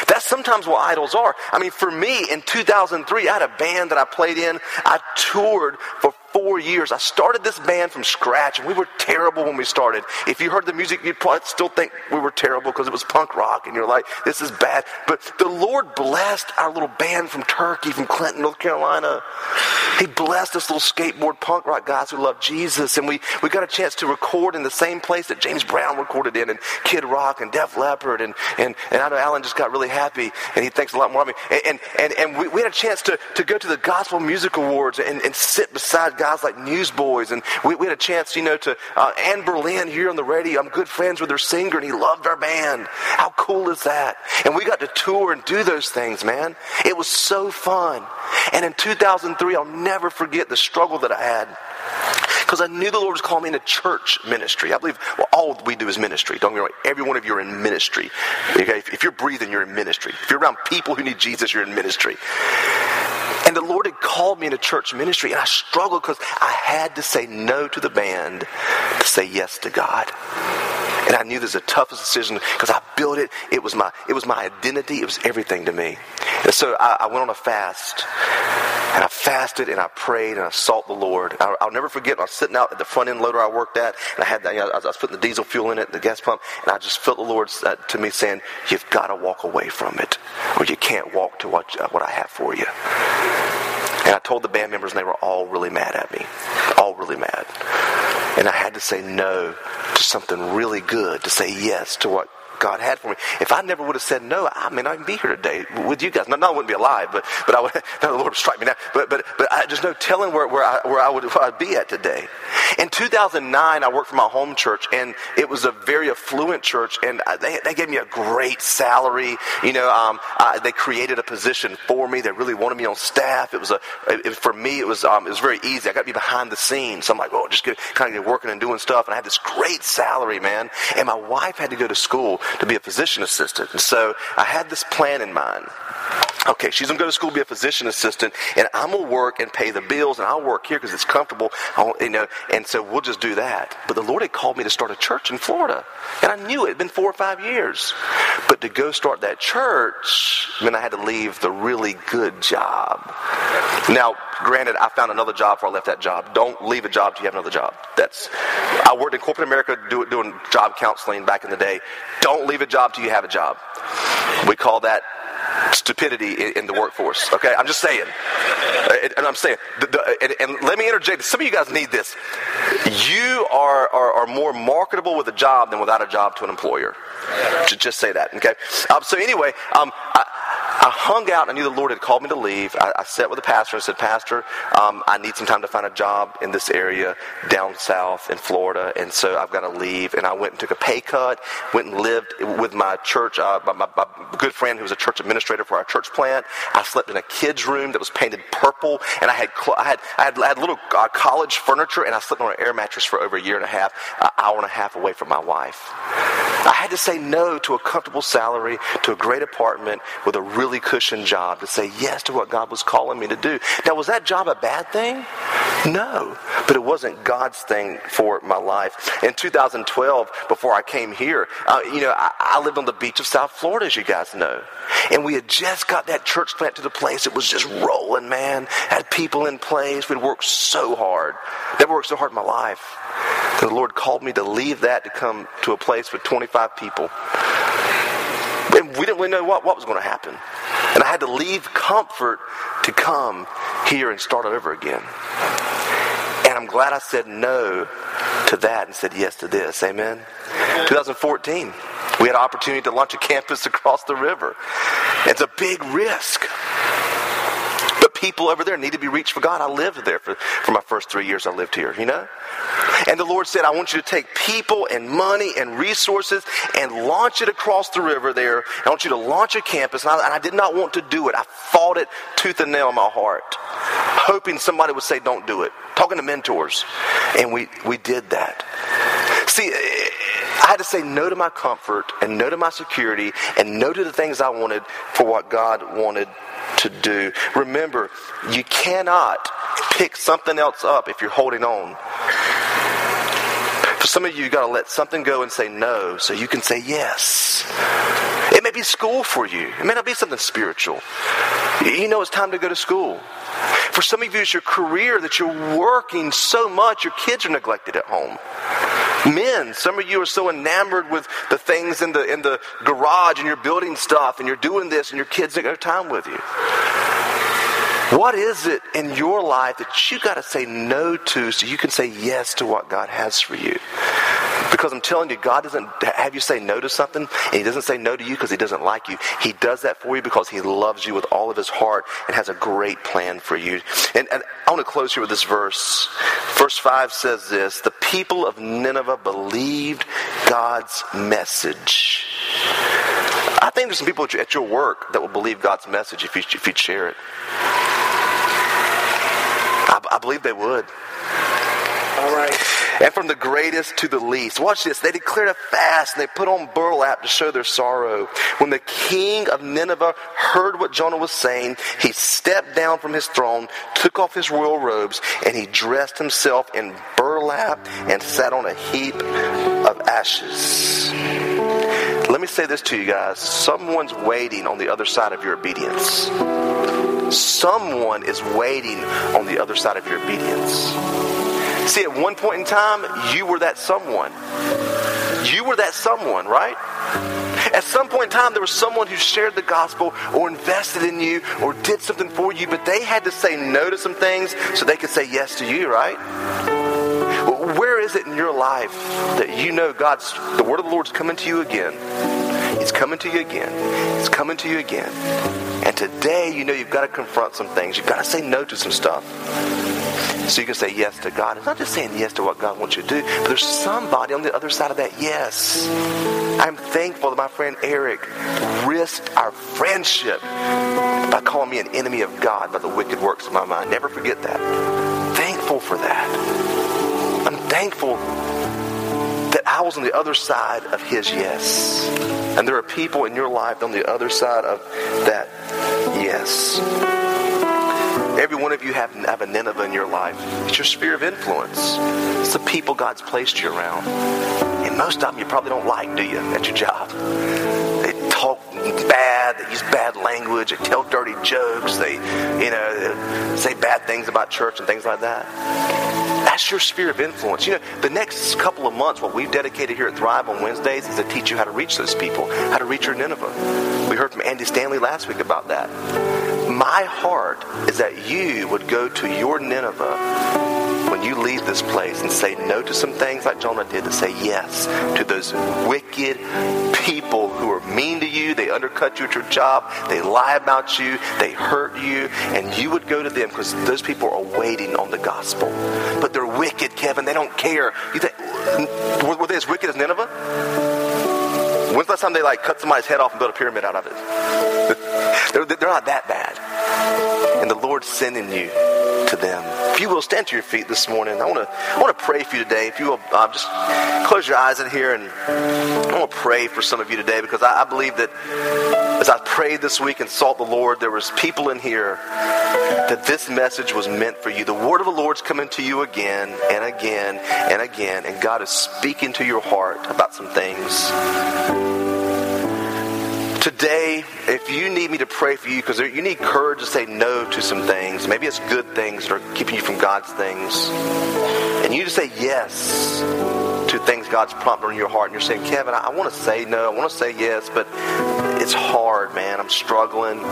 [0.06, 1.34] That's sometimes what idols are.
[1.52, 4.58] I mean, for me in 2003, I had a band that I played in.
[4.84, 6.92] I toured for four years.
[6.92, 10.04] I started this band from scratch, and we were terrible when we started.
[10.26, 13.04] If you heard the music, you'd probably still think we were terrible because it was
[13.04, 14.84] punk rock, and you're like, this is bad.
[15.06, 19.22] But the Lord blessed our little band from Turkey, from Clinton, North Carolina.
[19.98, 23.62] He blessed us little skateboard punk rock guys who love Jesus, and we, we got
[23.62, 27.04] a chance to record in the same place that James Brown recorded in, and Kid
[27.04, 30.64] Rock, and Def Leppard, and, and, and I know Alan just got really happy, and
[30.64, 31.34] he thinks a lot more of me.
[31.66, 34.56] And, and, and we, we had a chance to, to go to the Gospel Music
[34.56, 38.42] Awards and, and sit beside guys like Newsboys, and we, we had a chance, you
[38.42, 40.60] know, to uh, Anberlin here on the radio.
[40.60, 42.86] I'm good friends with her singer, and he loved our band.
[42.90, 44.16] How cool is that?
[44.44, 46.56] And we got to tour and do those things, man.
[46.84, 48.02] It was so fun.
[48.52, 51.48] And in 2003, I'll never forget the struggle that I had
[52.48, 54.72] because I knew the Lord was calling me into church ministry.
[54.72, 56.38] I believe well, all we do is ministry.
[56.38, 56.70] Don't get me wrong.
[56.86, 58.10] Every one of you are in ministry.
[58.56, 58.78] Okay?
[58.78, 60.14] If, if you're breathing, you're in ministry.
[60.22, 62.16] If you're around people who need Jesus, you're in ministry.
[63.58, 67.02] The Lord had called me into church ministry, and I struggled because I had to
[67.02, 68.42] say no to the band
[69.00, 70.06] to say yes to God.
[71.08, 73.32] And I knew this was the toughest decision because I built it.
[73.50, 75.00] It was my it was my identity.
[75.00, 75.98] It was everything to me.
[76.44, 78.04] And so I, I went on a fast.
[78.94, 81.36] And I fasted and I prayed and I sought the Lord.
[81.40, 82.18] I, will never forget.
[82.18, 84.42] I was sitting out at the front end loader I worked at, and I had
[84.44, 84.54] that.
[84.54, 86.78] You know, I, was, putting the diesel fuel in it, the gas pump, and I
[86.78, 90.18] just felt the Lord uh, to me saying, "You've got to walk away from it,
[90.58, 92.64] or you can't walk to what uh, what I have for you."
[94.06, 96.24] And I told the band members, and they were all really mad at me.
[96.78, 97.46] All really mad.
[98.38, 99.54] And I had to say no
[99.94, 103.16] to something really good, to say yes to what God had for me.
[103.40, 106.02] If I never would have said no, I may not even be here today with
[106.02, 106.28] you guys.
[106.28, 107.72] Not, not I wouldn't be alive, but but I would.
[108.00, 108.74] the Lord would strike me now.
[108.94, 111.58] But but but I, there's no telling where, where I where I would where I'd
[111.58, 112.26] be at today.
[112.78, 116.98] In 2009, I worked for my home church, and it was a very affluent church,
[117.02, 119.36] and they they gave me a great salary.
[119.62, 122.20] You know, um, I, they created a position for me.
[122.20, 123.54] They really wanted me on staff.
[123.54, 124.80] It was a it, for me.
[124.80, 125.88] It was um, it was very easy.
[125.88, 127.06] I got to be behind the scenes.
[127.06, 129.06] So I'm like, oh, just get, kind of get working and doing stuff.
[129.06, 130.70] And I had this great salary, man.
[130.96, 133.70] And my wife had to go to school to be a physician assistant.
[133.72, 135.66] And so I had this plan in mind.
[136.48, 139.52] Okay, she's gonna go to school, be a physician assistant, and I'm gonna work and
[139.52, 141.52] pay the bills, and I'll work here because it's comfortable,
[142.00, 142.26] you know.
[142.52, 143.76] And so we'll just do that.
[143.86, 145.84] But the Lord had called me to start a church in Florida,
[146.22, 147.92] and I knew it had been four or five years.
[148.48, 153.12] But to go start that church meant I had to leave the really good job.
[153.90, 156.32] Now, granted, I found another job before I left that job.
[156.34, 157.74] Don't leave a job till you have another job.
[157.96, 161.80] That's I worked in corporate America doing job counseling back in the day.
[162.22, 163.58] Don't leave a job till you have a job.
[164.46, 165.02] We call that
[165.72, 167.32] stupidity in, the workforce.
[167.32, 168.04] Okay, I'm just saying,
[169.16, 169.56] and I'm saying,
[170.20, 171.24] and, and, let me interject.
[171.24, 172.14] Some of you guys need this.
[173.08, 176.50] You are, are, are more marketable with a job than without a job to an
[176.50, 176.94] employer.
[177.68, 178.34] Just say that.
[178.34, 178.54] Okay.
[178.94, 180.24] Um, so anyway, um, I,
[180.80, 181.48] I hung out.
[181.48, 182.76] I knew the Lord had called me to leave.
[182.80, 184.44] I, I sat with the pastor and said, Pastor,
[184.80, 187.16] um, I need some time to find a job in this area
[187.50, 190.14] down south in Florida, and so I've got to leave.
[190.14, 191.40] And I went and took a pay cut,
[191.74, 194.06] went and lived with my church, uh, my, my, my,
[194.38, 196.46] good friend who was a church administrator for our church plant.
[196.74, 199.84] I slept in a kid's room that was painted purple, and I had, cl- I
[199.84, 202.72] had, I had, I had little uh, college furniture, and I slept on an air
[202.72, 205.28] mattress for over a year and a half, an hour and a half away from
[205.28, 205.88] my wife.
[205.92, 210.40] I had to say no to a comfortable salary, to a great apartment with a
[210.40, 213.58] really cushioned job to say yes to what God was calling me to do.
[213.84, 215.24] Now, was that job a bad thing?
[215.92, 219.22] No, but it wasn't God's thing for my life.
[219.22, 223.20] In 2012, before I came here, uh, you know, I, I lived on the beach
[223.20, 224.62] of South Florida, as you guys know.
[225.10, 227.26] And we had just got that church plant to the place.
[227.26, 228.66] It was just rolling, man.
[228.70, 230.08] Had people in place.
[230.08, 231.34] We'd worked so hard.
[231.78, 232.96] Never worked so hard in my life.
[233.60, 237.10] The Lord called me to leave that to come to a place with 25 people.
[238.74, 240.34] And we didn't really know what, what was going to happen.
[240.94, 242.40] And I had to leave comfort
[242.84, 243.46] to come
[243.88, 245.02] here and start over again.
[246.32, 247.88] And I'm glad I said no
[248.48, 249.82] to that and said yes to this.
[249.82, 250.20] Amen.
[250.88, 251.72] 2014,
[252.20, 254.56] we had an opportunity to launch a campus across the river.
[255.26, 256.46] It's a big risk
[258.00, 259.60] But people over there need to be reached for God.
[259.60, 262.28] I lived there for, for my first three years I lived here, you know?
[263.06, 266.44] And the Lord said, I want you to take people and money and resources
[266.76, 268.64] and launch it across the river there.
[268.84, 270.04] I want you to launch a campus.
[270.04, 271.34] And I, and I did not want to do it.
[271.34, 275.62] I fought it tooth and nail in my heart, hoping somebody would say, don't do
[275.62, 275.72] it.
[275.96, 276.84] Talking to mentors.
[277.38, 278.64] And we, we did that.
[279.46, 283.78] See, I had to say no to my comfort and no to my security and
[283.78, 284.82] no to the things I wanted
[285.14, 286.28] for what God wanted
[286.78, 287.32] to do.
[287.56, 288.10] Remember,
[288.52, 289.48] you cannot
[289.92, 291.96] pick something else up if you're holding on.
[294.18, 296.60] Some of you, you got to let something go and say no so you can
[296.60, 297.64] say yes.
[298.50, 300.98] It may be school for you, it may not be something spiritual.
[301.84, 303.20] You know it's time to go to school.
[303.92, 307.50] For some of you, it's your career that you're working so much, your kids are
[307.50, 308.38] neglected at home.
[309.32, 313.38] Men, some of you are so enamored with the things in the in the garage
[313.38, 316.26] and you're building stuff and you're doing this and your kids don't have time with
[316.26, 316.40] you.
[318.10, 321.76] What is it in your life that you got to say no to so you
[321.76, 323.78] can say yes to what God has for you?
[324.70, 327.82] Because I'm telling you, God doesn't have you say no to something, and He doesn't
[327.82, 329.18] say no to you because He doesn't like you.
[329.42, 332.34] He does that for you because He loves you with all of His heart and
[332.34, 333.82] has a great plan for you.
[334.14, 336.08] And, and I want to close here with this verse.
[336.56, 340.06] Verse 5 says this The people of Nineveh believed
[340.48, 342.24] God's message.
[343.60, 346.42] I think there's some people at your work that will believe God's message if you
[346.54, 347.16] if you'd share it.
[350.10, 350.84] I, believe they would.
[352.18, 352.54] All right.
[353.00, 354.58] And from the greatest to the least.
[354.58, 354.98] Watch this.
[354.98, 358.26] They declared a fast and they put on burlap to show their sorrow.
[358.58, 363.26] When the king of Nineveh heard what Jonah was saying, he stepped down from his
[363.28, 368.66] throne, took off his royal robes, and he dressed himself in burlap and sat on
[368.66, 371.12] a heap of ashes.
[372.28, 373.38] Let me say this to you guys.
[373.38, 376.28] Someone's waiting on the other side of your obedience.
[377.30, 378.98] Someone is waiting
[379.34, 380.72] on the other side of your obedience.
[381.90, 384.32] See, at one point in time, you were that someone.
[385.44, 386.76] You were that someone, right?
[387.72, 391.20] At some point in time, there was someone who shared the gospel or invested in
[391.20, 394.54] you or did something for you, but they had to say no to some things
[394.74, 396.16] so they could say yes to you, right?
[397.78, 398.92] Where is it in your life
[399.38, 402.37] that you know God's, the word of the Lord's coming to you again?
[402.88, 403.70] It's coming to you again.
[404.18, 405.10] It's coming to you again.
[405.84, 407.98] And today, you know you've got to confront some things.
[407.98, 409.22] You've got to say no to some stuff.
[410.48, 411.58] So you can say yes to God.
[411.58, 414.32] It's not just saying yes to what God wants you to do, but there's somebody
[414.32, 415.86] on the other side of that yes.
[416.58, 418.26] I'm thankful that my friend Eric
[418.86, 423.52] risked our friendship by calling me an enemy of God by the wicked works of
[423.52, 423.90] my mind.
[423.90, 425.36] Never forget that.
[425.36, 427.46] Thankful for that.
[427.46, 428.16] I'm thankful
[429.52, 432.08] that I was on the other side of his yes.
[432.58, 434.80] And there are people in your life on the other side of
[435.26, 435.48] that
[436.16, 436.78] yes.
[438.38, 440.36] Every one of you have, have a Nineveh in your life.
[440.68, 441.96] It's your sphere of influence.
[442.40, 444.06] It's the people God's placed you around.
[444.86, 447.97] And most of them you probably don't like, do you, at your job?
[449.08, 454.28] Bad, they use bad language, they tell dirty jokes, they, you know, say bad things
[454.28, 455.46] about church and things like that.
[456.44, 457.66] That's your sphere of influence.
[457.66, 461.06] You know, the next couple of months, what we've dedicated here at Thrive on Wednesdays
[461.08, 464.08] is to teach you how to reach those people, how to reach your Nineveh.
[464.10, 465.88] We heard from Andy Stanley last week about that.
[466.70, 472.20] My heart is that you would go to your Nineveh when you leave this place
[472.22, 475.52] and say no to some things like Jonah did, to say yes to those
[475.88, 476.38] wicked
[477.04, 480.98] people who are mean to you, they undercut you at your job, they lie about
[480.98, 484.96] you, they hurt you, and you would go to them because those people are waiting
[484.96, 485.68] on the gospel.
[486.20, 487.24] But they're wicked, Kevin.
[487.24, 487.92] They don't care.
[488.14, 488.34] You think
[489.38, 490.26] were they as wicked as Nineveh?
[491.94, 493.96] When's the last time they like cut somebody's head off and built a pyramid out
[493.96, 494.12] of it?
[495.52, 496.58] they're, they're not that bad.
[497.60, 499.62] And the Lord's sending you to them.
[499.98, 502.24] If you will stand to your feet this morning, I want to I want to
[502.24, 502.86] pray for you today.
[502.86, 503.66] If you will uh, just
[504.28, 507.40] close your eyes in here, and I want to pray for some of you today
[507.40, 508.30] because I, I believe that
[509.20, 513.24] as I prayed this week and sought the Lord, there was people in here that
[513.26, 514.64] this message was meant for you.
[514.64, 518.62] The word of the Lord's coming to you again and again and again, and God
[518.62, 522.17] is speaking to your heart about some things.
[523.68, 527.04] Today, if you need me to pray for you because you need courage to say
[527.04, 530.88] no to some things, maybe it's good things that are keeping you from God's things,
[531.84, 533.20] and you just say yes
[533.90, 536.40] to things God's prompting in your heart, and you're saying, Kevin, I, I want to
[536.40, 537.86] say no, I want to say yes, but
[538.68, 539.60] it's hard, man.
[539.60, 540.42] I'm struggling.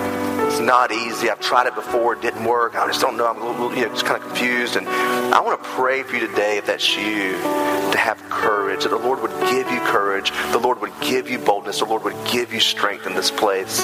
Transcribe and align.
It's 0.46 0.58
not 0.58 0.90
easy. 0.90 1.28
I've 1.28 1.38
tried 1.38 1.66
it 1.66 1.74
before. 1.74 2.14
It 2.14 2.22
didn't 2.22 2.46
work. 2.46 2.74
I 2.74 2.86
just 2.86 2.98
don't 2.98 3.18
know. 3.18 3.26
I'm 3.26 3.42
a 3.42 3.46
little, 3.46 3.74
you 3.74 3.84
know, 3.84 3.92
just 3.92 4.06
kind 4.06 4.16
of 4.16 4.26
confused. 4.26 4.76
And 4.76 4.88
I 4.88 5.38
want 5.40 5.62
to 5.62 5.68
pray 5.68 6.02
for 6.02 6.16
you 6.16 6.26
today, 6.26 6.56
if 6.56 6.64
that's 6.64 6.96
you, 6.96 7.32
to 7.32 7.98
have 7.98 8.18
courage. 8.30 8.84
That 8.84 8.88
the 8.88 8.96
Lord 8.96 9.20
would 9.20 9.38
give 9.50 9.70
you 9.70 9.80
courage. 9.80 10.30
The 10.52 10.58
Lord 10.58 10.80
would 10.80 10.98
give 11.02 11.28
you 11.28 11.38
boldness. 11.38 11.80
The 11.80 11.84
Lord 11.84 12.04
would 12.04 12.16
give 12.24 12.54
you 12.54 12.60
strength 12.60 13.06
in 13.06 13.14
this 13.14 13.30
place. 13.30 13.76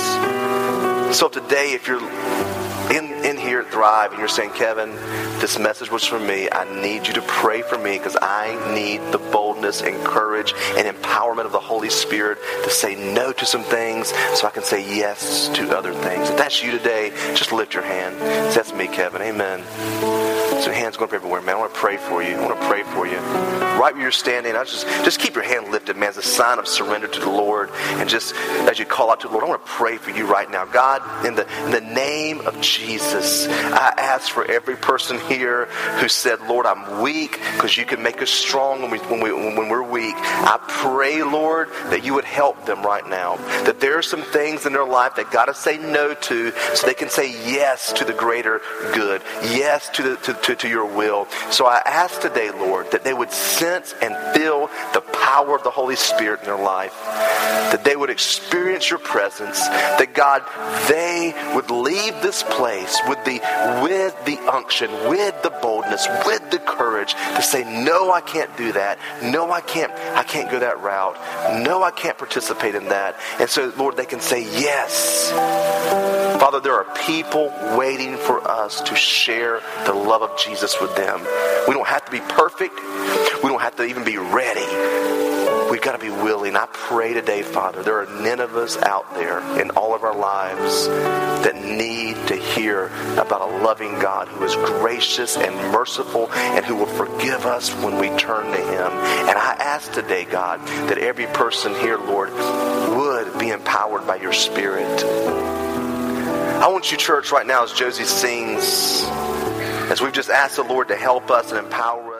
So 1.14 1.28
today, 1.30 1.74
if 1.74 1.86
you're 1.86 2.00
in, 2.00 3.12
in 3.12 3.21
here 3.52 3.64
Thrive 3.64 4.12
and 4.12 4.18
you're 4.18 4.28
saying, 4.28 4.50
Kevin, 4.52 4.94
this 5.38 5.58
message 5.58 5.90
was 5.90 6.06
for 6.06 6.18
me, 6.18 6.48
I 6.50 6.64
need 6.80 7.06
you 7.06 7.12
to 7.12 7.20
pray 7.20 7.60
for 7.60 7.76
me 7.76 7.98
because 7.98 8.16
I 8.22 8.74
need 8.74 9.00
the 9.12 9.18
boldness 9.18 9.82
and 9.82 10.02
courage 10.06 10.54
and 10.78 10.88
empowerment 10.88 11.44
of 11.44 11.52
the 11.52 11.60
Holy 11.60 11.90
Spirit 11.90 12.38
to 12.64 12.70
say 12.70 12.94
no 13.12 13.30
to 13.30 13.44
some 13.44 13.62
things 13.62 14.08
so 14.32 14.46
I 14.46 14.50
can 14.52 14.62
say 14.62 14.80
yes 14.96 15.48
to 15.48 15.76
other 15.76 15.92
things. 15.92 16.30
If 16.30 16.38
that's 16.38 16.62
you 16.62 16.70
today, 16.70 17.10
just 17.34 17.52
lift 17.52 17.74
your 17.74 17.82
hand. 17.82 18.18
That's 18.54 18.72
me, 18.72 18.88
Kevin. 18.88 19.20
Amen. 19.20 20.41
So 20.62 20.70
hands 20.70 20.96
going 20.96 21.08
up 21.08 21.14
everywhere, 21.14 21.42
man. 21.42 21.56
I 21.56 21.58
want 21.58 21.74
to 21.74 21.80
pray 21.80 21.96
for 21.96 22.22
you. 22.22 22.36
I 22.36 22.46
want 22.46 22.60
to 22.60 22.68
pray 22.68 22.84
for 22.84 23.04
you. 23.04 23.16
Right 23.16 23.92
where 23.94 24.00
you're 24.00 24.12
standing, 24.12 24.54
I 24.54 24.62
just 24.62 24.86
just 25.04 25.18
keep 25.18 25.34
your 25.34 25.42
hand 25.42 25.72
lifted, 25.72 25.96
man, 25.96 26.10
as 26.10 26.18
a 26.18 26.22
sign 26.22 26.60
of 26.60 26.68
surrender 26.68 27.08
to 27.08 27.18
the 27.20 27.28
Lord. 27.28 27.70
And 27.98 28.08
just 28.08 28.32
as 28.70 28.78
you 28.78 28.84
call 28.84 29.10
out 29.10 29.18
to 29.20 29.26
the 29.26 29.32
Lord, 29.32 29.42
I 29.42 29.48
want 29.48 29.66
to 29.66 29.72
pray 29.72 29.96
for 29.96 30.10
you 30.10 30.24
right 30.24 30.48
now. 30.48 30.64
God, 30.64 31.26
in 31.26 31.34
the 31.34 31.48
in 31.64 31.72
the 31.72 31.80
name 31.80 32.46
of 32.46 32.60
Jesus, 32.60 33.48
I 33.48 33.92
ask 33.98 34.30
for 34.30 34.44
every 34.44 34.76
person 34.76 35.18
here 35.18 35.66
who 35.98 36.08
said, 36.08 36.40
Lord, 36.42 36.64
I'm 36.64 37.02
weak, 37.02 37.40
because 37.54 37.76
you 37.76 37.84
can 37.84 38.00
make 38.00 38.22
us 38.22 38.30
strong 38.30 38.82
when, 38.82 38.92
we, 38.92 38.98
when, 38.98 39.20
we, 39.20 39.32
when 39.32 39.68
we're 39.68 39.82
weak. 39.82 40.14
I 40.16 40.60
pray, 40.68 41.24
Lord, 41.24 41.70
that 41.86 42.04
you 42.04 42.14
would 42.14 42.24
help 42.24 42.66
them 42.66 42.84
right 42.84 43.06
now. 43.08 43.36
That 43.64 43.80
there 43.80 43.98
are 43.98 44.02
some 44.02 44.22
things 44.22 44.64
in 44.64 44.74
their 44.74 44.86
life 44.86 45.16
that 45.16 45.32
got 45.32 45.46
to 45.46 45.54
say 45.54 45.78
no 45.78 46.14
to 46.14 46.52
so 46.74 46.86
they 46.86 46.94
can 46.94 47.08
say 47.08 47.32
yes 47.50 47.92
to 47.94 48.04
the 48.04 48.12
greater 48.12 48.60
good, 48.94 49.22
yes 49.42 49.88
to, 49.90 50.02
the, 50.02 50.16
to, 50.18 50.34
to, 50.34 50.51
to 50.56 50.68
your 50.68 50.86
will. 50.86 51.26
So 51.50 51.66
I 51.66 51.82
ask 51.84 52.20
today, 52.20 52.50
Lord, 52.50 52.90
that 52.92 53.04
they 53.04 53.14
would 53.14 53.30
sense 53.30 53.94
and 54.02 54.14
feel 54.34 54.68
the 54.92 55.00
power 55.00 55.56
of 55.56 55.64
the 55.64 55.70
Holy 55.70 55.96
Spirit 55.96 56.40
in 56.40 56.46
their 56.46 56.62
life, 56.62 56.94
that 57.04 57.84
they 57.84 57.96
would 57.96 58.10
experience 58.10 58.90
your 58.90 58.98
presence, 58.98 59.58
that 59.60 60.14
God, 60.14 60.42
they 60.88 61.32
would 61.54 61.70
leave 61.70 62.14
this 62.22 62.42
place 62.42 63.00
with 63.08 63.22
the 63.24 63.40
with 63.82 64.24
the 64.24 64.38
unction, 64.52 64.90
with 65.08 65.40
the 65.42 65.50
boldness, 65.50 65.71
with 66.26 66.50
the 66.50 66.58
courage 66.58 67.14
to 67.14 67.42
say, 67.42 67.64
No, 67.84 68.12
I 68.12 68.20
can't 68.20 68.54
do 68.56 68.72
that. 68.72 68.98
No, 69.22 69.50
I 69.50 69.60
can't, 69.60 69.92
I 70.16 70.22
can't 70.22 70.50
go 70.50 70.58
that 70.58 70.80
route. 70.80 71.16
No, 71.64 71.82
I 71.82 71.90
can't 71.90 72.16
participate 72.18 72.74
in 72.74 72.88
that. 72.88 73.16
And 73.38 73.48
so, 73.48 73.72
Lord, 73.76 73.96
they 73.96 74.06
can 74.06 74.20
say 74.20 74.42
yes. 74.42 75.30
Father, 76.40 76.60
there 76.60 76.74
are 76.74 76.86
people 77.06 77.52
waiting 77.76 78.16
for 78.16 78.46
us 78.48 78.80
to 78.82 78.96
share 78.96 79.60
the 79.86 79.94
love 79.94 80.22
of 80.22 80.38
Jesus 80.38 80.80
with 80.80 80.94
them. 80.96 81.20
We 81.68 81.74
don't 81.74 81.86
have 81.86 82.04
to 82.04 82.10
be 82.10 82.20
perfect. 82.20 82.74
We 83.42 83.48
don't 83.48 83.62
have 83.62 83.76
to 83.76 83.84
even 83.84 84.04
be 84.04 84.18
ready. 84.18 85.41
We've 85.72 85.80
got 85.80 85.92
to 85.92 85.98
be 85.98 86.10
willing. 86.10 86.54
I 86.54 86.66
pray 86.70 87.14
today, 87.14 87.40
Father, 87.40 87.82
there 87.82 87.98
are 88.02 88.04
Ninevehs 88.04 88.76
out 88.82 89.14
there 89.14 89.38
in 89.58 89.70
all 89.70 89.94
of 89.94 90.04
our 90.04 90.14
lives 90.14 90.86
that 90.86 91.54
need 91.54 92.14
to 92.28 92.36
hear 92.36 92.88
about 93.16 93.40
a 93.40 93.64
loving 93.64 93.98
God 93.98 94.28
who 94.28 94.44
is 94.44 94.54
gracious 94.54 95.38
and 95.38 95.56
merciful 95.72 96.30
and 96.30 96.62
who 96.62 96.76
will 96.76 96.84
forgive 96.84 97.46
us 97.46 97.72
when 97.76 97.96
we 97.96 98.10
turn 98.18 98.52
to 98.52 98.58
Him. 98.58 98.92
And 98.92 99.38
I 99.38 99.56
ask 99.58 99.90
today, 99.90 100.26
God, 100.26 100.60
that 100.90 100.98
every 100.98 101.24
person 101.28 101.74
here, 101.76 101.96
Lord, 101.96 102.34
would 102.34 103.38
be 103.38 103.48
empowered 103.48 104.06
by 104.06 104.16
your 104.16 104.34
Spirit. 104.34 105.02
I 105.02 106.68
want 106.68 106.92
you, 106.92 106.98
church, 106.98 107.32
right 107.32 107.46
now, 107.46 107.64
as 107.64 107.72
Josie 107.72 108.04
sings, 108.04 109.04
as 109.90 110.02
we've 110.02 110.12
just 110.12 110.28
asked 110.28 110.56
the 110.56 110.64
Lord 110.64 110.88
to 110.88 110.96
help 110.96 111.30
us 111.30 111.50
and 111.50 111.64
empower 111.64 112.08
us. 112.08 112.11